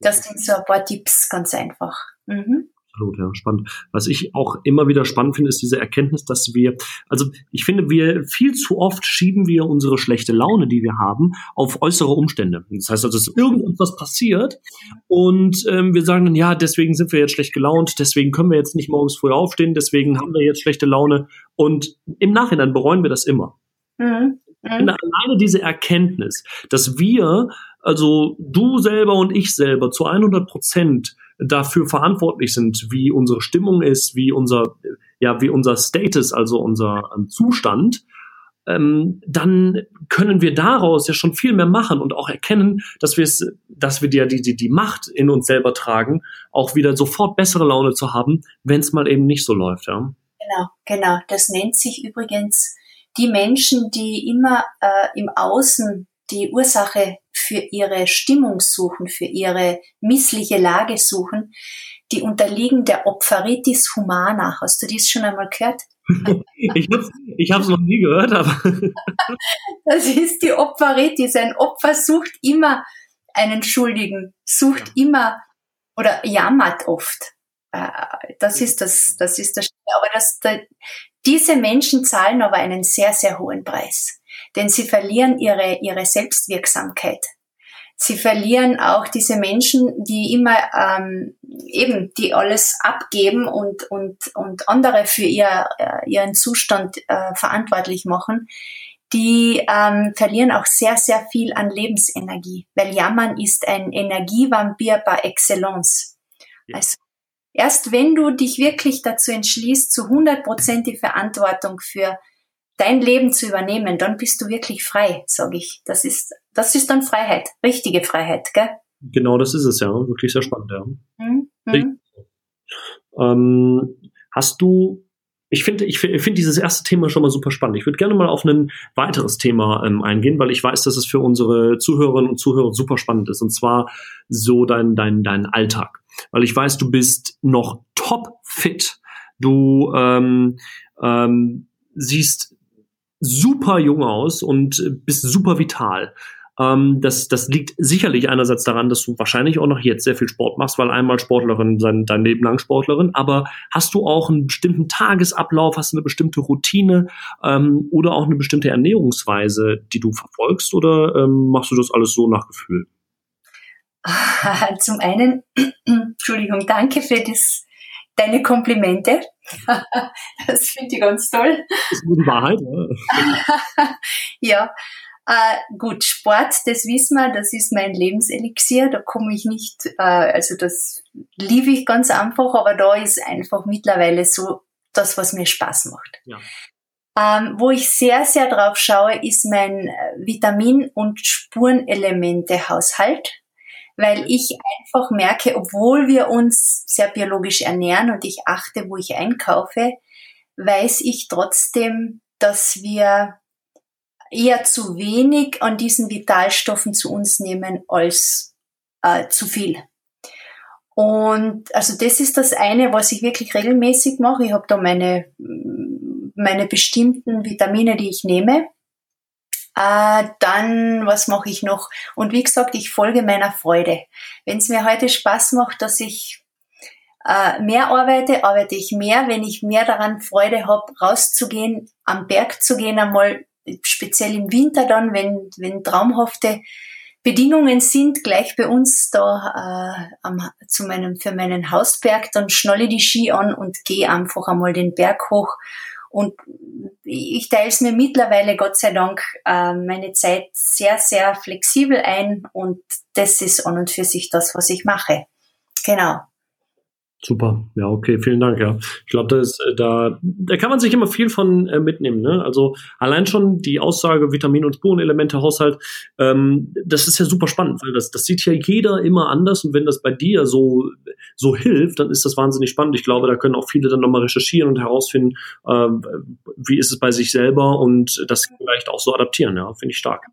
Das 0.01 0.25
sind 0.25 0.41
so 0.41 0.55
ein 0.55 0.65
paar 0.65 0.85
Tipps, 0.85 1.29
ganz 1.29 1.55
einfach. 1.55 1.97
Mhm 2.27 2.71
absolut, 2.97 3.19
ja, 3.19 3.29
spannend. 3.35 3.69
Was 3.93 4.07
ich 4.07 4.35
auch 4.35 4.57
immer 4.65 4.89
wieder 4.89 5.05
spannend 5.05 5.37
finde, 5.37 5.49
ist 5.51 5.61
diese 5.61 5.79
Erkenntnis, 5.79 6.25
dass 6.25 6.53
wir, 6.55 6.77
also 7.09 7.27
ich 7.53 7.65
finde, 7.65 7.91
wir 7.91 8.25
viel 8.25 8.55
zu 8.55 8.79
oft 8.79 9.05
schieben 9.05 9.47
wir 9.47 9.67
unsere 9.67 9.99
schlechte 9.99 10.33
Laune, 10.33 10.67
die 10.67 10.83
wir 10.83 10.99
haben, 10.99 11.33
auf 11.55 11.83
äußere 11.83 12.11
Umstände. 12.11 12.65
Das 12.71 12.89
heißt 12.91 13.05
also, 13.05 13.17
dass 13.17 13.29
irgendwas 13.37 13.97
passiert 13.97 14.59
und 15.09 15.65
ähm, 15.69 15.95
wir 15.95 16.03
sagen 16.03 16.25
dann, 16.25 16.35
ja, 16.35 16.55
deswegen 16.55 16.95
sind 16.95 17.13
wir 17.13 17.21
jetzt 17.21 17.33
schlecht 17.33 17.53
gelaunt, 17.53 17.95
deswegen 17.99 18.33
können 18.33 18.51
wir 18.51 18.59
jetzt 18.59 18.75
nicht 18.75 18.89
morgens 18.89 19.17
früh 19.17 19.31
aufstehen, 19.31 19.75
deswegen 19.75 20.19
haben 20.19 20.33
wir 20.33 20.45
jetzt 20.45 20.63
schlechte 20.63 20.87
Laune 20.87 21.29
und 21.55 21.97
im 22.19 22.33
Nachhinein 22.33 22.73
bereuen 22.73 23.03
wir 23.03 23.11
das 23.11 23.27
immer. 23.27 23.59
Mhm. 23.99 24.41
Mhm. 24.63 24.89
Alleine 24.89 25.37
diese 25.39 25.63
Erkenntnis, 25.63 26.43
dass 26.71 26.99
wir, 26.99 27.49
also 27.81 28.37
du 28.41 28.79
selber 28.79 29.15
und 29.15 29.37
ich 29.37 29.55
selber 29.55 29.91
zu 29.91 30.07
100 30.07 30.49
Prozent 30.49 31.17
dafür 31.39 31.87
verantwortlich 31.87 32.55
sind, 32.55 32.89
wie 32.91 33.11
unsere 33.11 33.41
Stimmung 33.41 33.83
ist, 33.83 34.15
wie 34.15 34.33
unser, 34.33 34.77
ja, 35.21 35.41
wie 35.41 35.51
unser 35.51 35.77
Status, 35.77 36.33
also 36.33 36.59
unser 36.59 37.11
ähm, 37.17 37.29
Zustand, 37.29 38.05
ähm, 38.67 39.21
dann 39.27 39.83
können 40.09 40.41
wir 40.41 40.55
daraus 40.55 41.07
ja 41.07 41.15
schon 41.15 41.35
viel 41.35 41.53
mehr 41.53 41.67
machen 41.67 42.01
und 42.01 42.13
auch 42.13 42.29
erkennen, 42.29 42.81
dass 43.01 43.17
wir 43.17 43.25
es, 43.25 43.47
dass 43.69 44.03
wir 44.03 44.09
die, 44.09 44.43
die, 44.43 44.57
die 44.57 44.69
Macht 44.69 45.09
in 45.09 45.31
uns 45.31 45.47
selber 45.47 45.73
tragen, 45.73 46.23
auch 46.51 46.75
wieder 46.75 46.97
sofort 46.97 47.37
bessere 47.37 47.65
Laune 47.65 47.93
zu 47.93 48.13
haben, 48.13 48.43
wenn 48.65 48.81
es 48.81 48.93
mal 48.93 49.09
eben 49.09 49.27
nicht 49.27 49.45
so 49.45 49.55
läuft, 49.55 49.87
ja. 49.87 50.13
Genau, 50.39 50.69
genau. 50.85 51.19
Das 51.29 51.49
nennt 51.49 51.77
sich 51.77 52.05
übrigens 52.05 52.77
die 53.17 53.29
Menschen, 53.29 53.91
die 53.91 54.29
immer 54.29 54.65
äh, 54.81 55.09
im 55.15 55.29
Außen 55.35 56.07
die 56.31 56.51
Ursache 56.51 57.19
für 57.33 57.59
ihre 57.71 58.07
Stimmung 58.07 58.61
suchen, 58.61 59.09
für 59.09 59.25
ihre 59.25 59.81
missliche 60.01 60.59
Lage 60.59 60.99
suchen, 60.99 61.53
die 62.13 62.23
unterliegen 62.23 62.85
der 62.85 63.07
Opferitis 63.07 63.95
humana. 63.97 64.59
Hast 64.61 64.83
du 64.83 64.87
dies 64.87 65.09
schon 65.09 65.23
einmal 65.23 65.49
gehört? 65.49 65.83
ich 66.75 66.89
habe 66.91 67.11
ich 67.37 67.51
hab's 67.51 67.69
noch 67.69 67.81
nie 67.81 68.01
gehört, 68.01 68.33
aber. 68.33 68.61
das 69.85 70.07
ist 70.07 70.43
die 70.43 70.53
Opferitis. 70.53 71.37
Ein 71.37 71.57
Opfer 71.57 71.95
sucht 71.95 72.33
immer 72.43 72.85
einen 73.35 73.63
Schuldigen, 73.63 74.35
sucht 74.45 74.93
ja. 74.95 75.05
immer 75.05 75.43
oder 75.97 76.25
jammert 76.25 76.87
oft. 76.87 77.33
Äh, 77.73 77.89
das 78.39 78.61
ist 78.61 78.81
das, 78.81 79.17
das 79.19 79.39
ist 79.39 79.57
das. 79.57 79.69
Aber 79.95 80.09
das, 80.13 80.39
diese 81.27 81.57
Menschen 81.57 82.05
zahlen 82.05 82.41
aber 82.41 82.57
einen 82.57 82.83
sehr, 82.83 83.13
sehr 83.13 83.39
hohen 83.39 83.65
Preis 83.65 84.21
denn 84.55 84.69
sie 84.69 84.85
verlieren 84.85 85.39
ihre, 85.39 85.79
ihre 85.81 86.05
Selbstwirksamkeit. 86.05 87.25
Sie 87.99 88.19
verlieren 88.19 88.79
auch 88.79 89.09
diese 89.09 89.37
Menschen, 89.37 90.05
die 90.05 90.35
immer 90.35 90.57
ähm, 90.75 91.39
eben, 91.67 92.13
die 92.19 92.35
alles 92.35 92.77
abgeben 92.81 93.49
und, 93.49 93.85
und, 93.91 94.19
und 94.35 94.69
andere 94.69 95.07
für 95.07 95.25
ihr, 95.25 95.67
äh, 95.79 96.01
ihren 96.07 96.35
Zustand 96.35 96.99
äh, 97.09 97.35
verantwortlich 97.35 98.05
machen, 98.05 98.49
die 99.15 99.65
ähm, 99.67 100.13
verlieren 100.15 100.53
auch 100.53 100.67
sehr, 100.67 100.99
sehr 100.99 101.27
viel 101.33 101.55
an 101.55 101.71
Lebensenergie, 101.71 102.67
weil 102.75 102.95
Jammern 102.95 103.39
ist 103.39 103.67
ein 103.67 103.93
Energievampir 103.93 104.99
par 104.99 105.25
excellence. 105.25 106.19
Ja. 106.67 106.77
Also 106.77 106.97
erst 107.55 107.93
wenn 107.93 108.15
du 108.15 108.31
dich 108.31 108.59
wirklich 108.59 109.01
dazu 109.01 109.33
entschließt, 109.33 109.91
zu 109.91 110.05
100 110.05 110.45
Prozent 110.45 110.87
die 110.87 110.99
Verantwortung 110.99 111.79
für 111.81 112.19
dein 112.77 113.01
Leben 113.01 113.33
zu 113.33 113.47
übernehmen, 113.47 113.99
dann 113.99 114.17
bist 114.17 114.41
du 114.41 114.49
wirklich 114.49 114.85
frei, 114.85 115.25
sage 115.27 115.57
ich. 115.57 115.83
Das 115.85 116.05
ist, 116.05 116.33
das 116.55 116.75
ist 116.75 116.91
dann 116.91 117.03
Freiheit, 117.03 117.49
richtige 117.65 118.03
Freiheit, 118.05 118.49
gell? 118.55 118.69
Genau, 119.01 119.39
das 119.39 119.55
ist 119.55 119.65
es 119.65 119.81
ja. 119.81 119.89
Wirklich 119.89 120.33
sehr 120.33 120.43
spannend, 120.43 120.71
ja. 120.71 120.85
Mhm. 121.19 121.51
Mhm. 121.65 122.01
Ähm, 123.19 123.97
hast 124.33 124.61
du 124.61 125.07
ich 125.49 125.63
finde 125.63 125.85
ich 125.85 126.01
finde 126.01 126.33
dieses 126.33 126.59
erste 126.59 126.83
Thema 126.83 127.09
schon 127.09 127.23
mal 127.23 127.31
super 127.31 127.53
spannend. 127.53 127.77
Ich 127.77 127.87
würde 127.87 127.97
gerne 127.97 128.15
mal 128.15 128.29
auf 128.29 128.45
ein 128.45 128.73
weiteres 128.97 129.39
Thema 129.39 129.85
ähm, 129.87 130.03
eingehen, 130.03 130.39
weil 130.39 130.51
ich 130.51 130.63
weiß, 130.63 130.83
dass 130.83 130.97
es 130.97 131.07
für 131.07 131.21
unsere 131.21 131.79
Zuhörerinnen 131.79 132.31
und 132.31 132.39
Zuhörer 132.39 132.73
super 132.75 132.99
spannend 132.99 133.29
ist. 133.31 133.43
Und 133.43 133.51
zwar 133.51 133.89
so 134.29 134.65
dein, 134.65 134.97
dein, 134.97 135.23
dein 135.23 135.47
Alltag. 135.47 136.01
Weil 136.33 136.43
ich 136.43 136.55
weiß, 136.55 136.79
du 136.79 136.91
bist 136.91 137.39
noch 137.43 137.85
top 137.95 138.41
fit. 138.43 138.99
Du 139.39 139.93
ähm, 139.95 140.59
ähm, 141.01 141.69
siehst 141.95 142.56
super 143.21 143.79
jung 143.79 144.03
aus 144.03 144.43
und 144.43 144.83
bist 145.05 145.23
super 145.23 145.59
vital. 145.59 146.13
Ähm, 146.59 147.01
das, 147.01 147.29
das 147.29 147.49
liegt 147.49 147.75
sicherlich 147.77 148.29
einerseits 148.29 148.65
daran, 148.65 148.89
dass 148.89 149.05
du 149.05 149.19
wahrscheinlich 149.19 149.59
auch 149.59 149.67
noch 149.67 149.81
jetzt 149.81 150.05
sehr 150.05 150.17
viel 150.17 150.29
Sport 150.29 150.59
machst, 150.59 150.79
weil 150.79 150.91
einmal 150.91 151.19
Sportlerin, 151.19 151.79
sein, 151.79 152.07
dein 152.07 152.25
Leben 152.25 152.45
lang 152.45 152.59
Sportlerin, 152.59 153.11
aber 153.15 153.45
hast 153.71 153.95
du 153.95 154.07
auch 154.07 154.31
einen 154.31 154.47
bestimmten 154.47 154.89
Tagesablauf, 154.89 155.77
hast 155.77 155.93
du 155.93 155.99
eine 155.99 156.05
bestimmte 156.05 156.41
Routine 156.41 157.09
ähm, 157.43 157.89
oder 157.91 158.13
auch 158.13 158.25
eine 158.25 158.37
bestimmte 158.37 158.71
Ernährungsweise, 158.71 159.85
die 159.93 160.01
du 160.01 160.13
verfolgst 160.13 160.73
oder 160.73 161.15
ähm, 161.17 161.51
machst 161.51 161.71
du 161.71 161.77
das 161.77 161.91
alles 161.93 162.15
so 162.15 162.29
nach 162.29 162.47
Gefühl? 162.47 162.87
Zum 164.81 165.01
einen, 165.01 165.43
Entschuldigung, 165.85 166.67
danke 166.67 167.03
für 167.03 167.21
das, 167.21 167.66
deine 168.17 168.43
Komplimente. 168.43 169.21
das 170.47 170.71
finde 170.71 170.95
ich 170.95 171.01
ganz 171.01 171.31
toll. 171.31 171.65
Das 171.69 171.93
ist 171.93 172.05
eine 172.05 172.15
gute 172.15 172.27
Wahrheit. 172.27 172.61
Ja. 174.41 174.41
ja, 174.41 174.75
äh, 175.29 175.57
gut, 175.77 176.05
Sport, 176.05 176.55
das 176.67 176.87
wissen 176.87 177.17
wir, 177.17 177.33
das 177.33 177.53
ist 177.53 177.73
mein 177.73 177.93
Lebenselixier, 177.93 178.91
da 178.91 179.03
komme 179.03 179.35
ich 179.35 179.45
nicht, 179.45 179.87
äh, 179.99 180.03
also 180.03 180.57
das 180.57 181.03
liebe 181.37 181.71
ich 181.71 181.85
ganz 181.85 182.13
einfach, 182.13 182.55
aber 182.55 182.75
da 182.75 182.95
ist 182.95 183.21
einfach 183.27 183.67
mittlerweile 183.67 184.25
so 184.25 184.61
das, 184.93 185.19
was 185.19 185.33
mir 185.33 185.47
Spaß 185.47 185.87
macht. 185.87 186.21
Ja. 186.27 186.39
Ähm, 187.19 187.57
wo 187.59 187.71
ich 187.71 187.91
sehr, 187.91 188.25
sehr 188.25 188.49
drauf 188.49 188.77
schaue, 188.77 189.17
ist 189.25 189.47
mein 189.47 189.91
Vitamin- 190.19 190.93
und 190.95 191.27
Spurenelemente-Haushalt, 191.27 193.29
weil 193.97 194.25
ich 194.29 194.59
einfach 194.79 195.11
merke, 195.11 195.57
obwohl 195.57 196.07
wir 196.07 196.29
uns 196.29 196.85
sehr 196.87 197.09
biologisch 197.09 197.63
ernähren 197.63 198.11
und 198.11 198.25
ich 198.25 198.41
achte, 198.45 198.89
wo 198.89 198.97
ich 198.97 199.15
einkaufe, 199.15 199.93
weiß 200.57 201.01
ich 201.03 201.29
trotzdem, 201.29 202.21
dass 202.39 202.83
wir 202.83 203.39
eher 204.31 204.65
zu 204.65 204.97
wenig 204.97 205.63
an 205.63 205.77
diesen 205.79 206.11
Vitalstoffen 206.11 206.95
zu 206.95 207.13
uns 207.13 207.41
nehmen 207.41 207.83
als 207.89 208.55
äh, 209.03 209.29
zu 209.29 209.47
viel. 209.47 209.83
Und 210.95 211.75
also 211.75 211.97
das 211.99 212.21
ist 212.21 212.37
das 212.37 212.53
eine, 212.55 212.93
was 212.93 213.13
ich 213.13 213.23
wirklich 213.23 213.55
regelmäßig 213.55 214.19
mache. 214.19 214.45
Ich 214.45 214.53
habe 214.53 214.65
da 214.67 214.79
meine, 214.79 215.27
meine 216.35 216.67
bestimmten 216.67 217.45
Vitamine, 217.45 217.97
die 217.97 218.09
ich 218.09 218.25
nehme. 218.25 218.69
Äh, 219.77 220.25
dann, 220.41 221.07
was 221.07 221.29
mache 221.29 221.51
ich 221.51 221.63
noch? 221.63 221.91
Und 222.15 222.33
wie 222.33 222.43
gesagt, 222.43 222.75
ich 222.75 222.91
folge 222.91 223.23
meiner 223.23 223.53
Freude. 223.53 224.01
Wenn 224.47 224.59
es 224.59 224.69
mir 224.69 224.85
heute 224.85 225.09
Spaß 225.09 225.53
macht, 225.53 225.83
dass 225.83 226.01
ich 226.01 226.43
äh, 227.27 227.61
mehr 227.61 227.89
arbeite, 227.89 228.43
arbeite 228.43 228.75
ich 228.75 228.93
mehr. 228.93 229.29
Wenn 229.29 229.43
ich 229.43 229.63
mehr 229.63 229.85
daran 229.85 230.21
Freude 230.21 230.67
habe, 230.67 230.93
rauszugehen, 231.01 231.91
am 232.05 232.27
Berg 232.27 232.63
zu 232.63 232.77
gehen, 232.77 232.99
einmal 232.99 233.45
speziell 233.83 234.35
im 234.35 234.51
Winter 234.51 234.87
dann, 234.87 235.13
wenn, 235.13 235.51
wenn 235.59 235.85
traumhafte 235.85 236.63
Bedingungen 237.23 237.81
sind, 237.81 238.23
gleich 238.23 238.55
bei 238.57 238.69
uns 238.69 239.11
da 239.11 239.99
äh, 239.99 240.15
am, 240.23 240.49
zu 240.69 240.85
meinem, 240.85 241.17
für 241.17 241.33
meinen 241.33 241.73
Hausberg, 241.73 242.31
dann 242.33 242.49
schnalle 242.49 242.89
die 242.89 243.01
Ski 243.01 243.33
an 243.33 243.53
und 243.53 243.85
gehe 243.85 244.09
einfach 244.09 244.47
einmal 244.47 244.73
den 244.73 244.95
Berg 244.95 245.29
hoch. 245.31 245.49
Und 246.11 246.35
ich 247.03 247.49
teile 247.49 247.69
es 247.69 247.81
mir 247.81 247.93
mittlerweile, 247.93 248.57
Gott 248.57 248.77
sei 248.77 248.93
Dank, 248.93 249.23
äh, 249.45 249.75
meine 249.75 250.13
Zeit 250.13 250.49
sehr, 250.53 250.99
sehr 250.99 251.35
flexibel 251.35 251.99
ein 251.99 252.45
und 252.53 252.83
das 253.15 253.41
ist 253.41 253.67
an 253.67 253.79
und 253.79 253.91
für 253.91 254.05
sich 254.05 254.31
das, 254.31 254.55
was 254.55 254.71
ich 254.71 254.85
mache. 254.85 255.27
Genau. 255.85 256.21
Super, 257.27 257.69
ja, 257.75 257.89
okay, 257.89 258.21
vielen 258.21 258.39
Dank, 258.39 258.61
ja. 258.61 258.79
Ich 259.05 259.11
glaube, 259.11 259.27
da, 259.27 259.41
ist, 259.41 259.61
äh, 259.69 259.75
da, 259.75 260.21
da 260.23 260.57
kann 260.57 260.71
man 260.71 260.79
sich 260.79 260.95
immer 260.95 261.09
viel 261.09 261.29
von 261.29 261.67
äh, 261.67 261.81
mitnehmen. 261.81 262.21
Ne? 262.21 262.45
Also 262.45 262.77
allein 263.01 263.27
schon 263.27 263.59
die 263.59 263.81
Aussage 263.81 264.31
Vitamin- 264.31 264.65
und 264.65 264.77
Spurenelemente 264.77 265.43
Haushalt, 265.43 265.77
ähm, 266.19 266.73
das 266.85 267.09
ist 267.09 267.19
ja 267.19 267.25
super 267.25 267.49
spannend, 267.49 267.83
weil 267.83 267.93
das, 267.93 268.13
das 268.13 268.27
sieht 268.27 268.47
ja 268.47 268.53
jeder 268.53 269.03
immer 269.03 269.29
anders 269.29 269.65
und 269.65 269.75
wenn 269.75 269.85
das 269.85 270.03
bei 270.03 270.13
dir 270.13 270.47
so, 270.47 270.85
so 271.35 271.57
hilft, 271.57 271.99
dann 271.99 272.13
ist 272.13 272.25
das 272.25 272.37
wahnsinnig 272.37 272.71
spannend. 272.71 272.95
Ich 272.95 273.03
glaube, 273.03 273.27
da 273.27 273.35
können 273.35 273.57
auch 273.57 273.69
viele 273.69 273.89
dann 273.89 273.99
nochmal 273.99 274.23
recherchieren 274.23 274.69
und 274.69 274.79
herausfinden, 274.79 275.33
äh, 275.67 275.89
wie 276.57 276.79
ist 276.79 276.93
es 276.93 277.01
bei 277.01 277.11
sich 277.11 277.33
selber 277.33 277.81
und 277.81 278.25
das 278.29 278.49
vielleicht 278.57 278.89
auch 278.89 279.01
so 279.01 279.13
adaptieren, 279.13 279.57
ja, 279.57 279.75
finde 279.75 279.91
ich 279.91 279.99
stark. 279.99 280.27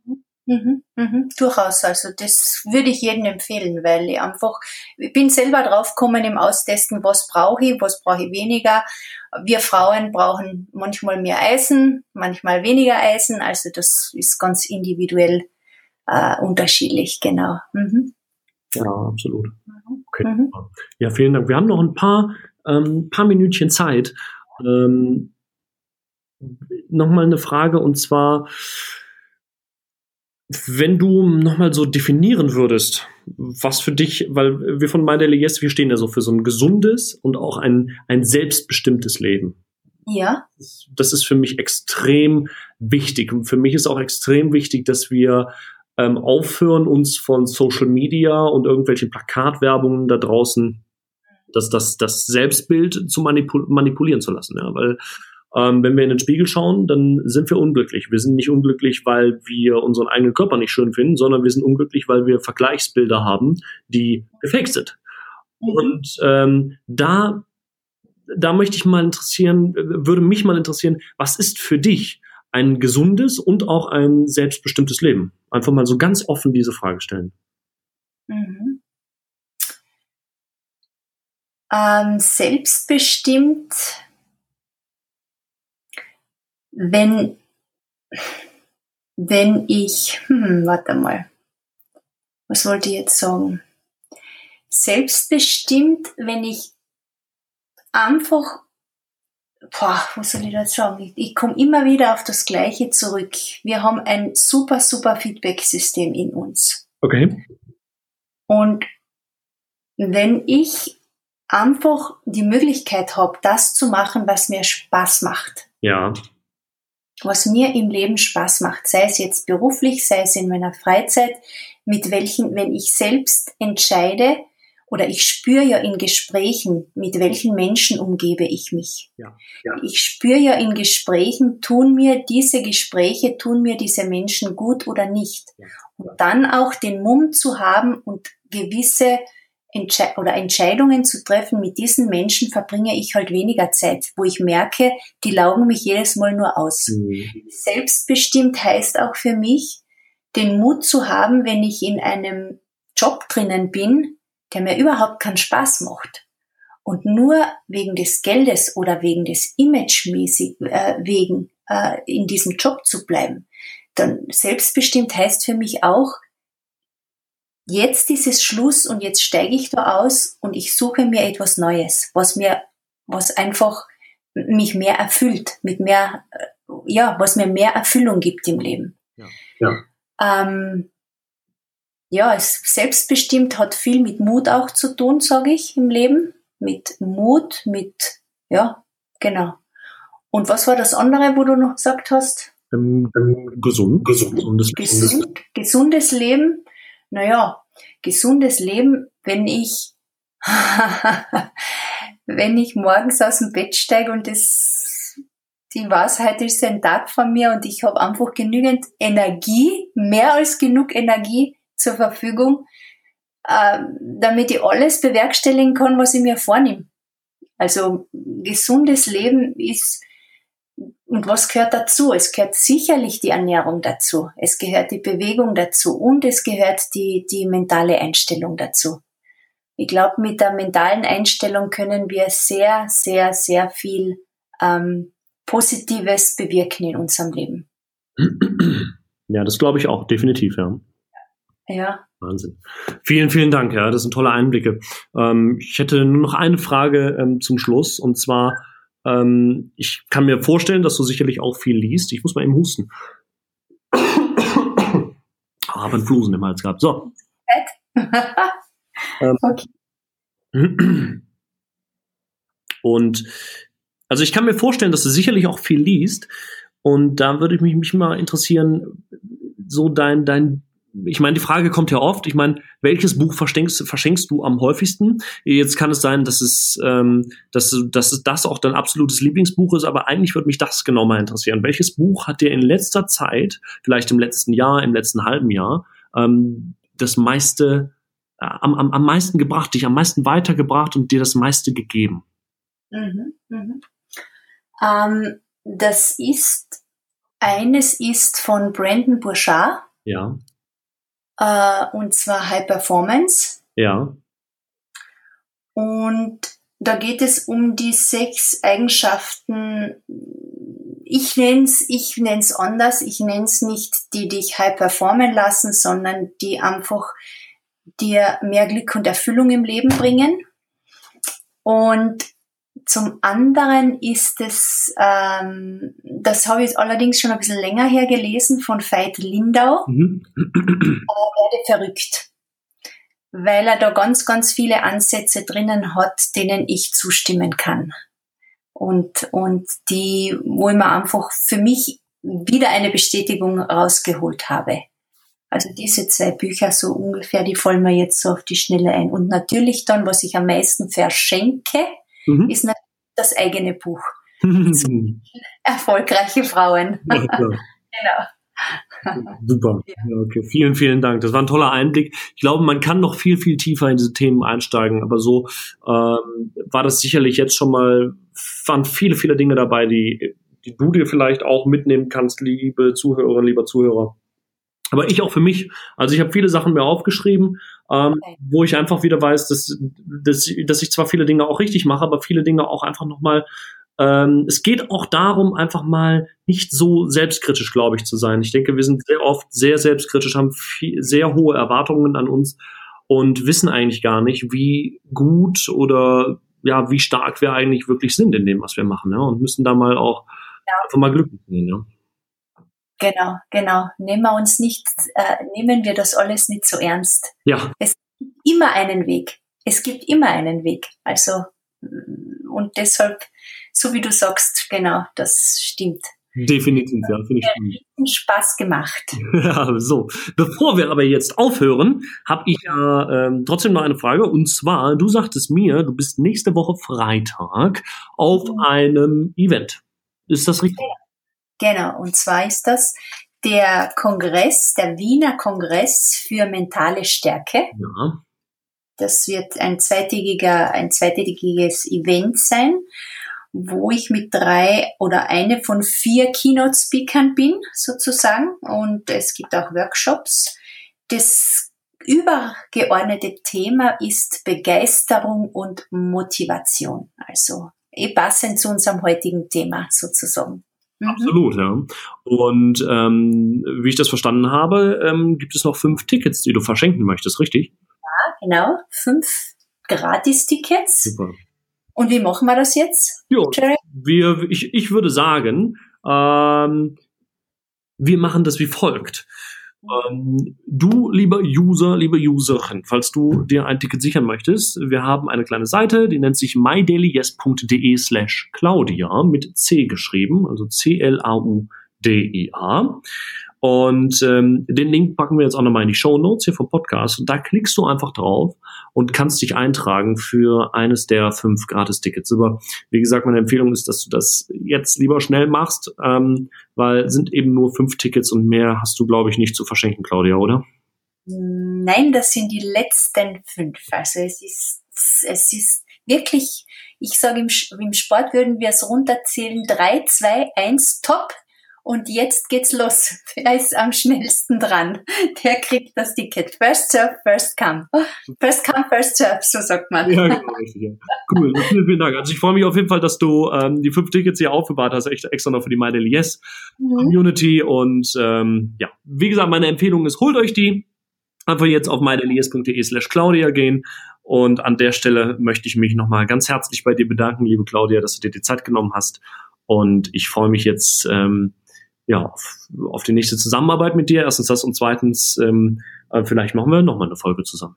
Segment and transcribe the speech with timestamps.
[0.45, 1.84] Mhm, mhm, durchaus.
[1.84, 4.60] Also das würde ich jedem empfehlen, weil ich einfach,
[4.97, 8.84] ich bin selber draufgekommen im Austesten, was brauche ich, was brauche ich weniger.
[9.45, 13.41] Wir Frauen brauchen manchmal mehr Eisen, manchmal weniger Eisen.
[13.41, 15.43] Also das ist ganz individuell
[16.08, 17.60] äh, unterschiedlich, genau.
[17.71, 18.13] Mhm.
[18.75, 19.47] Ja, absolut.
[19.65, 20.06] Mhm.
[20.08, 20.27] Okay.
[20.27, 20.51] Mhm.
[20.99, 21.47] Ja, vielen Dank.
[21.47, 22.36] Wir haben noch ein paar,
[22.67, 24.13] ähm, paar Minütchen Zeit.
[24.60, 25.34] Ähm,
[26.89, 28.47] Nochmal eine Frage und zwar,
[30.49, 35.62] wenn du nochmal so definieren würdest, was für dich, weil wir von My Daily Yes,
[35.62, 39.56] wir stehen ja so für so ein gesundes und auch ein, ein selbstbestimmtes Leben.
[40.06, 40.47] Ja.
[40.95, 42.47] Das ist für mich extrem
[42.79, 43.32] wichtig.
[43.32, 45.47] Und für mich ist auch extrem wichtig, dass wir
[45.97, 50.84] ähm, aufhören, uns von Social Media und irgendwelchen Plakatwerbungen da draußen
[51.53, 54.58] das, das, das Selbstbild zu manipul manipulieren zu lassen.
[54.58, 54.73] Ja?
[54.73, 54.97] Weil
[55.55, 58.07] ähm, wenn wir in den Spiegel schauen, dann sind wir unglücklich.
[58.09, 61.63] Wir sind nicht unglücklich, weil wir unseren eigenen Körper nicht schön finden, sondern wir sind
[61.63, 63.55] unglücklich, weil wir Vergleichsbilder haben,
[63.87, 64.97] die gefaked sind.
[65.59, 65.69] Mhm.
[65.69, 67.43] Und ähm, da,
[68.35, 73.37] da möchte ich mal interessieren, würde mich mal interessieren, was ist für dich ein gesundes
[73.37, 75.33] und auch ein selbstbestimmtes Leben?
[75.51, 77.31] Einfach mal so ganz offen diese Frage stellen.
[78.27, 78.81] Mhm.
[81.71, 84.02] Ähm, selbstbestimmt
[86.75, 87.38] wenn,
[89.15, 91.29] wenn ich, hm, warte mal,
[92.47, 93.62] was wollte ich jetzt sagen?
[94.69, 96.71] Selbstbestimmt, wenn ich
[97.91, 98.63] einfach,
[99.79, 101.03] boah, was soll ich da sagen?
[101.03, 103.36] Ich, ich komme immer wieder auf das Gleiche zurück.
[103.63, 106.89] Wir haben ein super, super Feedback-System in uns.
[107.01, 107.45] Okay.
[108.47, 108.86] Und
[109.97, 110.99] wenn ich
[111.47, 115.69] einfach die Möglichkeit habe, das zu machen, was mir Spaß macht.
[115.82, 116.13] Ja
[117.26, 121.36] was mir im Leben Spaß macht, sei es jetzt beruflich, sei es in meiner Freizeit,
[121.86, 124.38] mit welchen, wenn ich selbst entscheide,
[124.93, 129.09] oder ich spüre ja in Gesprächen, mit welchen Menschen umgebe ich mich.
[129.17, 129.74] Ja, ja.
[129.82, 135.09] Ich spüre ja in Gesprächen, tun mir diese Gespräche, tun mir diese Menschen gut oder
[135.09, 135.49] nicht.
[135.57, 135.65] Ja.
[135.97, 139.17] Und dann auch den Mumm zu haben und gewisse
[139.74, 144.39] Entsche oder Entscheidungen zu treffen, mit diesen Menschen verbringe ich halt weniger Zeit, wo ich
[144.39, 144.91] merke,
[145.24, 146.88] die laugen mich jedes Mal nur aus.
[146.89, 147.26] Mhm.
[147.49, 149.82] Selbstbestimmt heißt auch für mich,
[150.36, 152.59] den Mut zu haben, wenn ich in einem
[152.95, 154.17] Job drinnen bin,
[154.53, 156.28] der mir überhaupt keinen Spaß macht
[156.84, 162.86] und nur wegen des Geldes oder wegen des Imagemäßig äh, wegen äh, in diesem Job
[162.86, 163.47] zu bleiben,
[163.95, 166.13] dann selbstbestimmt heißt für mich auch,
[167.66, 171.57] jetzt ist es Schluss und jetzt steige ich da aus und ich suche mir etwas
[171.57, 172.61] Neues, was mir,
[173.07, 173.88] was einfach
[174.34, 176.45] mich mehr erfüllt, mit mehr, äh,
[176.88, 178.97] ja, was mir mehr Erfüllung gibt im Leben.
[179.16, 179.28] Ja.
[179.59, 179.84] ja.
[180.22, 180.91] Ähm,
[182.09, 186.34] ja, es selbstbestimmt hat viel mit Mut auch zu tun, sage ich, im Leben.
[186.59, 188.84] Mit Mut, mit, ja,
[189.20, 189.55] genau.
[190.30, 192.53] Und was war das andere, wo du noch gesagt hast?
[192.72, 196.64] Ähm, ähm, gesund, gesund, gesundes, gesund, gesundes Leben.
[197.14, 197.61] Naja,
[198.01, 199.93] gesundes Leben, wenn ich,
[202.26, 205.16] wenn ich morgens aus dem Bett steige und das,
[205.76, 210.57] die Weisheit ist ein Tag von mir und ich habe einfach genügend Energie, mehr als
[210.57, 212.66] genug Energie zur Verfügung,
[213.47, 216.88] äh, damit ich alles bewerkstelligen kann, was ich mir vornehme.
[217.59, 220.03] Also gesundes Leben ist
[221.05, 222.13] und was gehört dazu?
[222.13, 224.29] Es gehört sicherlich die Ernährung dazu.
[224.38, 228.99] Es gehört die Bewegung dazu und es gehört die, die mentale Einstellung dazu.
[229.75, 234.17] Ich glaube, mit der mentalen Einstellung können wir sehr, sehr, sehr viel
[234.61, 235.13] ähm,
[235.45, 237.69] Positives bewirken in unserem Leben.
[239.27, 240.79] Ja, das glaube ich auch, definitiv, ja.
[241.67, 241.99] Ja.
[242.19, 242.59] Wahnsinn.
[243.03, 244.79] Vielen, vielen Dank, ja, das sind tolle Einblicke.
[245.17, 248.55] Ähm, ich hätte nur noch eine Frage ähm, zum Schluss und zwar,
[249.06, 252.14] ähm, ich kann mir vorstellen, dass du sicherlich auch viel liest.
[252.14, 252.89] Ich muss mal eben husten.
[255.68, 256.82] Ah, habe einen Flusen im Hals gehabt.
[256.82, 257.12] So.
[257.95, 259.68] ähm, okay.
[262.84, 263.24] Und
[264.08, 266.28] also ich kann mir vorstellen, dass du sicherlich auch viel liest.
[266.84, 269.06] Und da würde ich mich, mich mal interessieren,
[269.68, 270.64] so dein, dein
[271.05, 274.59] ich meine, die Frage kommt ja oft, ich meine, welches Buch verschenkst, verschenkst du am
[274.59, 275.17] häufigsten?
[275.43, 279.85] Jetzt kann es sein, dass es, ähm, dass, dass das auch dein absolutes Lieblingsbuch ist,
[279.85, 281.63] aber eigentlich würde mich das genau mal interessieren.
[281.63, 285.85] Welches Buch hat dir in letzter Zeit, vielleicht im letzten Jahr, im letzten halben Jahr,
[286.15, 287.95] ähm, das meiste,
[288.37, 292.23] äh, am, am, am meisten gebracht, dich am meisten weitergebracht und dir das meiste gegeben?
[292.91, 293.81] Mhm, mhm.
[294.79, 296.83] Ähm, das ist,
[297.39, 299.81] eines ist von Brandon Bourchard.
[300.05, 300.37] Ja
[301.38, 303.61] äh, und zwar High Performance.
[303.75, 304.15] Ja.
[305.73, 306.39] Und
[306.79, 310.03] da geht es um die sechs Eigenschaften.
[311.05, 313.01] Ich nenn's, ich nenn's anders.
[313.01, 317.13] Ich nenn's nicht die dich high performen lassen, sondern die einfach
[317.99, 320.45] dir mehr Glück und Erfüllung im Leben bringen.
[321.63, 322.25] Und
[322.86, 328.59] zum anderen ist es, ähm, das habe ich allerdings schon ein bisschen länger her gelesen,
[328.59, 330.25] von Veit Lindau, mhm.
[330.36, 332.29] äh, werde verrückt.
[333.31, 337.91] Weil er da ganz, ganz viele Ansätze drinnen hat, denen ich zustimmen kann.
[338.73, 344.84] Und, und die, wo ich mir einfach für mich wieder eine Bestätigung rausgeholt habe.
[345.49, 349.11] Also diese zwei Bücher so ungefähr, die fallen mir jetzt so auf die Schnelle ein.
[349.11, 351.86] Und natürlich dann, was ich am meisten verschenke,
[352.28, 352.49] mhm.
[352.49, 352.84] ist natürlich
[353.15, 354.01] das eigene Buch.
[355.63, 356.99] Erfolgreiche Frauen.
[357.11, 358.28] Ja,
[359.05, 359.38] genau.
[359.45, 359.82] Super.
[359.88, 360.17] Ja.
[360.26, 360.41] Okay.
[360.43, 361.21] Vielen, vielen Dank.
[361.21, 362.15] Das war ein toller Einblick.
[362.36, 365.47] Ich glaube, man kann noch viel, viel tiefer in diese Themen einsteigen, aber so
[365.86, 368.13] ähm, war das sicherlich jetzt schon mal,
[368.65, 373.45] waren viele, viele Dinge dabei, die, die du dir vielleicht auch mitnehmen kannst, liebe Zuhörerinnen,
[373.45, 374.15] lieber Zuhörer.
[374.93, 375.69] Aber ich auch für mich.
[375.97, 377.59] Also ich habe viele Sachen mir aufgeschrieben,
[377.91, 378.37] ähm, okay.
[378.39, 379.77] wo ich einfach wieder weiß, dass,
[380.23, 383.45] dass, dass ich zwar viele Dinge auch richtig mache, aber viele Dinge auch einfach nochmal
[383.99, 388.41] ähm, es geht auch darum, einfach mal nicht so selbstkritisch, glaube ich, zu sein.
[388.41, 392.57] Ich denke, wir sind sehr oft sehr selbstkritisch, haben viel, sehr hohe Erwartungen an uns
[393.07, 398.33] und wissen eigentlich gar nicht, wie gut oder ja, wie stark wir eigentlich wirklich sind
[398.33, 400.25] in dem, was wir machen, ja, und müssen da mal auch
[400.65, 400.73] ja.
[400.85, 401.85] einfach mal Glück nehmen, ja.
[403.04, 403.89] Genau, genau.
[403.97, 407.34] Nehmen wir uns nicht, äh, nehmen wir das alles nicht so ernst.
[407.43, 407.74] Ja.
[407.78, 409.39] Es gibt immer einen Weg.
[409.66, 410.88] Es gibt immer einen Weg.
[411.04, 411.32] Also,
[411.82, 413.22] und deshalb,
[413.74, 416.06] so wie du sagst, genau, das stimmt.
[416.36, 418.10] Definitiv, ja, finde ich gut.
[418.10, 419.16] Spaß gemacht.
[419.34, 420.08] Ja, so.
[420.36, 424.24] Bevor wir aber jetzt aufhören, habe ich ja ähm, trotzdem noch eine Frage.
[424.24, 427.84] Und zwar, du sagtest mir, du bist nächste Woche Freitag
[428.18, 428.60] auf mhm.
[428.62, 429.82] einem Event.
[430.28, 430.80] Ist das richtig?
[430.80, 431.03] Ja.
[431.60, 432.93] Genau, und zwar ist das
[433.43, 437.70] der Kongress, der Wiener Kongress für mentale Stärke.
[437.78, 438.24] Ja.
[438.97, 442.80] Das wird ein zweitägiger, ein zweitägiges Event sein,
[443.51, 448.56] wo ich mit drei oder eine von vier Keynote-Speakern bin, sozusagen.
[448.62, 450.58] Und es gibt auch Workshops.
[451.10, 451.72] Das
[452.06, 457.12] übergeordnete Thema ist Begeisterung und Motivation.
[457.18, 460.64] Also eh passend zu unserem heutigen Thema sozusagen.
[460.99, 461.07] Mhm.
[461.09, 461.81] Absolut, ja.
[462.23, 466.61] Und ähm, wie ich das verstanden habe, ähm, gibt es noch fünf Tickets, die du
[466.61, 467.73] verschenken möchtest, richtig?
[468.01, 468.77] Ja, genau.
[468.89, 469.27] Fünf
[469.87, 471.03] Gratis-Tickets.
[471.03, 471.31] Super.
[471.93, 473.25] Und wie machen wir das jetzt?
[473.29, 473.43] Ja,
[473.93, 476.97] wir, ich, ich würde sagen, ähm,
[477.97, 479.27] wir machen das wie folgt.
[479.84, 485.27] Ähm, du, lieber User, liebe Userin, falls du dir ein Ticket sichern möchtest, wir haben
[485.29, 491.81] eine kleine Seite, die nennt sich mydailyes.de slash Claudia mit C geschrieben, also C-L-A-U-D-I-A.
[493.66, 496.68] Und ähm, den Link packen wir jetzt auch nochmal in die Show Notes hier vom
[496.68, 497.22] Podcast.
[497.22, 498.57] Und da klickst du einfach drauf
[498.91, 502.34] und kannst dich eintragen für eines der fünf Gratis-Tickets.
[502.34, 502.59] Aber
[502.91, 507.32] wie gesagt, meine Empfehlung ist, dass du das jetzt lieber schnell machst, ähm, weil sind
[507.32, 510.66] eben nur fünf Tickets und mehr hast du, glaube ich, nicht zu verschenken, Claudia, oder?
[511.26, 513.80] Nein, das sind die letzten fünf.
[513.91, 514.84] Also es ist,
[515.26, 516.66] es ist wirklich,
[516.99, 517.47] ich sage im,
[517.80, 521.32] im Sport würden wir es runterzählen, drei, zwei, eins, top
[521.84, 523.19] und jetzt geht's los.
[523.36, 524.99] Wer ist am schnellsten dran?
[525.43, 526.57] Der kriegt das Ticket.
[526.61, 527.88] First serve, first come.
[528.39, 530.09] First come, first serve, so sagt man.
[530.09, 530.81] Ja, genau, richtig.
[530.81, 530.91] Ja.
[531.36, 532.15] Cool, vielen, vielen Dank.
[532.15, 534.93] Also ich freue mich auf jeden Fall, dass du ähm, die fünf Tickets hier aufbewahrt
[534.93, 536.39] hast, echt extra noch für die My Daily Yes
[536.77, 536.95] mhm.
[536.95, 537.61] Community.
[537.61, 540.88] Und ähm, ja, wie gesagt, meine Empfehlung ist, holt euch die.
[541.45, 543.84] Einfach jetzt auf mydailyyes.de slash Claudia gehen.
[544.21, 547.99] Und an der Stelle möchte ich mich nochmal ganz herzlich bei dir bedanken, liebe Claudia,
[547.99, 549.19] dass du dir die Zeit genommen hast.
[549.65, 551.53] Und ich freue mich jetzt, ähm,
[552.08, 554.24] ja, auf, auf die nächste Zusammenarbeit mit dir.
[554.24, 555.82] Erstens das und zweitens, ähm,
[556.12, 557.76] äh, vielleicht machen wir nochmal eine Folge zusammen.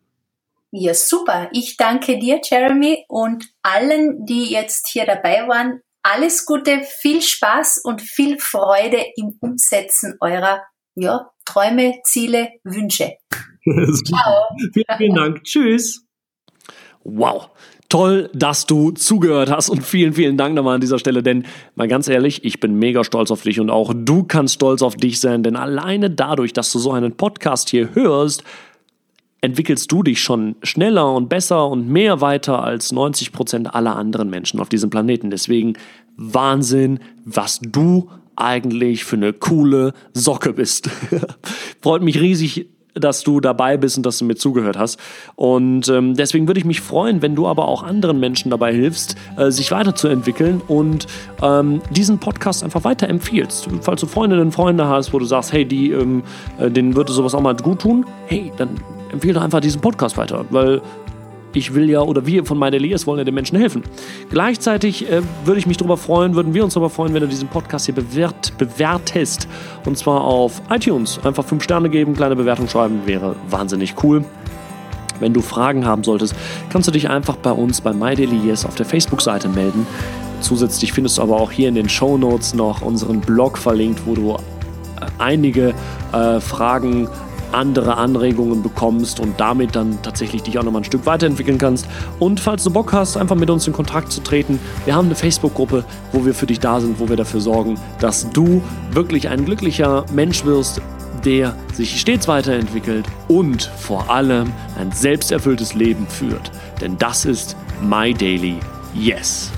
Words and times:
Ja, 0.72 0.95
super. 0.95 1.49
Ich 1.53 1.77
danke 1.77 2.18
dir, 2.18 2.41
Jeremy, 2.43 3.05
und 3.09 3.47
allen, 3.62 4.27
die 4.27 4.51
jetzt 4.51 4.89
hier 4.89 5.07
dabei 5.07 5.47
waren. 5.49 5.81
Alles 6.03 6.45
Gute, 6.45 6.83
viel 6.83 7.22
Spaß 7.22 7.81
und 7.85 8.03
viel 8.03 8.39
Freude 8.39 9.03
im 9.16 9.37
Umsetzen 9.41 10.16
eurer 10.20 10.62
ja, 10.95 11.31
Träume, 11.45 12.01
Ziele, 12.05 12.49
Wünsche. 12.64 13.12
Ciao. 13.64 14.45
Vielen, 14.72 14.85
vielen 14.97 15.14
Dank. 15.14 15.45
Tschüss. 15.45 16.05
Wow. 17.05 17.51
Toll, 17.89 18.30
dass 18.32 18.66
du 18.66 18.91
zugehört 18.91 19.51
hast 19.51 19.68
und 19.68 19.82
vielen, 19.82 20.12
vielen 20.12 20.37
Dank 20.37 20.55
nochmal 20.55 20.74
an 20.74 20.80
dieser 20.80 20.99
Stelle, 20.99 21.22
denn 21.22 21.45
mal 21.76 21.87
ganz 21.87 22.09
ehrlich, 22.09 22.45
ich 22.45 22.59
bin 22.59 22.78
mega 22.78 23.05
stolz 23.05 23.30
auf 23.30 23.43
dich 23.43 23.61
und 23.61 23.70
auch 23.70 23.93
du 23.95 24.24
kannst 24.24 24.55
stolz 24.55 24.82
auf 24.82 24.97
dich 24.97 25.20
sein, 25.20 25.45
denn 25.45 25.55
alleine 25.55 26.11
dadurch, 26.11 26.53
dass 26.53 26.72
du 26.72 26.80
so 26.80 26.91
einen 26.91 27.12
Podcast 27.12 27.68
hier 27.68 27.95
hörst, 27.95 28.43
entwickelst 29.41 29.93
du 29.93 30.03
dich 30.03 30.20
schon 30.20 30.57
schneller 30.64 31.14
und 31.14 31.28
besser 31.28 31.68
und 31.68 31.89
mehr 31.89 32.20
weiter 32.20 32.64
als 32.64 32.91
90 32.91 33.32
Prozent 33.32 33.74
aller 33.74 33.95
anderen 33.95 34.30
Menschen 34.30 34.59
auf 34.59 34.68
diesem 34.68 34.91
Planeten. 34.91 35.30
Deswegen 35.30 35.74
Wahnsinn, 36.16 36.99
was 37.24 37.61
du 37.61 38.11
eigentlich 38.34 39.05
für 39.05 39.16
eine 39.16 39.32
coole 39.32 39.93
Socke 40.12 40.53
bist. 40.53 40.91
Freut 41.80 42.03
mich 42.03 42.20
riesig, 42.20 42.66
dass 42.99 43.22
du 43.22 43.40
dabei 43.40 43.76
bist 43.76 43.97
und 43.97 44.07
dass 44.07 44.18
du 44.18 44.24
mir 44.24 44.36
zugehört 44.36 44.78
hast. 44.78 44.99
Und 45.36 45.88
ähm, 45.88 46.14
deswegen 46.14 46.47
würde 46.49 46.59
ich 46.59 46.66
mich 46.66 46.80
freuen, 46.80 47.22
wenn 47.22 47.34
du 47.34 47.47
aber 47.47 47.68
auch 47.68 47.82
anderen 47.82 48.18
Menschen 48.18 48.51
dabei 48.51 48.72
hilfst, 48.72 49.16
äh, 49.36 49.51
sich 49.51 49.70
weiterzuentwickeln 49.70 50.61
und 50.66 51.07
ähm, 51.42 51.80
diesen 51.90 52.18
Podcast 52.18 52.64
einfach 52.64 52.84
weiterempfiehlst. 52.84 53.68
Falls 53.82 54.01
du 54.01 54.07
Freundinnen 54.07 54.47
und 54.47 54.53
Freunde 54.53 54.88
hast, 54.88 55.12
wo 55.12 55.18
du 55.18 55.24
sagst, 55.24 55.53
hey, 55.53 55.64
die, 55.64 55.90
ähm, 55.92 56.22
äh, 56.59 56.70
denen 56.70 56.97
würde 56.97 57.12
sowas 57.12 57.34
auch 57.34 57.40
mal 57.40 57.55
gut 57.55 57.80
tun, 57.80 58.07
hey, 58.26 58.53
dann 58.57 58.70
empfehle 59.12 59.34
doch 59.34 59.42
einfach 59.42 59.61
diesen 59.61 59.80
Podcast 59.80 60.16
weiter, 60.16 60.44
weil 60.51 60.80
ich 61.57 61.74
will 61.74 61.88
ja, 61.88 62.00
oder 62.02 62.26
wir 62.26 62.44
von 62.44 62.62
Elias 62.62 63.07
wollen 63.07 63.18
ja 63.18 63.24
den 63.24 63.34
Menschen 63.34 63.59
helfen. 63.59 63.82
Gleichzeitig 64.30 65.11
äh, 65.11 65.22
würde 65.44 65.59
ich 65.59 65.66
mich 65.66 65.78
darüber 65.78 65.96
freuen, 65.96 66.34
würden 66.34 66.52
wir 66.52 66.62
uns 66.62 66.74
darüber 66.74 66.90
freuen, 66.90 67.14
wenn 67.14 67.22
du 67.22 67.28
diesen 67.28 67.48
Podcast 67.48 67.86
hier 67.86 67.94
bewert, 67.94 68.52
bewertest. 68.59 69.48
Und 69.86 69.96
zwar 69.96 70.22
auf 70.22 70.61
iTunes. 70.70 71.18
Einfach 71.24 71.44
fünf 71.44 71.64
Sterne 71.64 71.88
geben, 71.88 72.14
kleine 72.14 72.36
Bewertung 72.36 72.68
schreiben, 72.68 73.00
wäre 73.07 73.36
wahnsinnig 73.48 73.94
cool. 74.02 74.24
Wenn 75.18 75.32
du 75.32 75.40
Fragen 75.40 75.86
haben 75.86 76.04
solltest, 76.04 76.34
kannst 76.68 76.88
du 76.88 76.92
dich 76.92 77.09
einfach 77.09 77.36
bei 77.36 77.52
uns 77.52 77.80
bei 77.80 77.94
My 77.94 78.14
Daily 78.14 78.36
Yes 78.46 78.66
auf 78.66 78.74
der 78.74 78.84
Facebook-Seite 78.84 79.48
melden. 79.48 79.86
Zusätzlich 80.40 80.92
findest 80.92 81.16
du 81.16 81.22
aber 81.22 81.40
auch 81.40 81.50
hier 81.50 81.70
in 81.70 81.74
den 81.74 81.88
Show 81.88 82.18
Notes 82.18 82.52
noch 82.52 82.82
unseren 82.82 83.22
Blog 83.22 83.57
verlinkt, 83.57 84.02
wo 84.04 84.14
du 84.14 84.32
äh, 84.32 84.36
einige 85.16 85.72
äh, 86.12 86.38
Fragen 86.40 87.09
andere 87.53 87.97
Anregungen 87.97 88.62
bekommst 88.62 89.20
und 89.20 89.40
damit 89.40 89.76
dann 89.76 89.99
tatsächlich 90.03 90.42
dich 90.42 90.59
auch 90.59 90.62
nochmal 90.62 90.82
ein 90.82 90.84
Stück 90.84 91.07
weiterentwickeln 91.07 91.59
kannst. 91.59 91.86
Und 92.18 92.40
falls 92.40 92.64
du 92.64 92.70
Bock 92.70 92.92
hast, 92.92 93.16
einfach 93.16 93.36
mit 93.36 93.51
uns 93.51 93.66
in 93.66 93.72
Kontakt 93.72 94.12
zu 94.12 94.22
treten, 94.22 94.59
wir 94.84 94.94
haben 94.94 95.07
eine 95.07 95.14
Facebook-Gruppe, 95.14 95.84
wo 96.12 96.24
wir 96.24 96.34
für 96.34 96.47
dich 96.47 96.61
da 96.61 96.80
sind, 96.80 97.01
wo 97.01 97.09
wir 97.09 97.16
dafür 97.16 97.40
sorgen, 97.40 97.78
dass 98.01 98.28
du 98.30 98.62
wirklich 98.92 99.28
ein 99.28 99.44
glücklicher 99.44 100.05
Mensch 100.12 100.44
wirst, 100.44 100.80
der 101.24 101.57
sich 101.72 102.01
stets 102.01 102.28
weiterentwickelt 102.28 103.07
und 103.28 103.64
vor 103.64 104.11
allem 104.11 104.53
ein 104.78 104.92
selbsterfülltes 104.92 105.74
Leben 105.74 106.07
führt. 106.07 106.53
Denn 106.80 106.97
das 106.99 107.24
ist 107.24 107.57
My 107.82 108.14
Daily 108.14 108.57
Yes. 108.94 109.51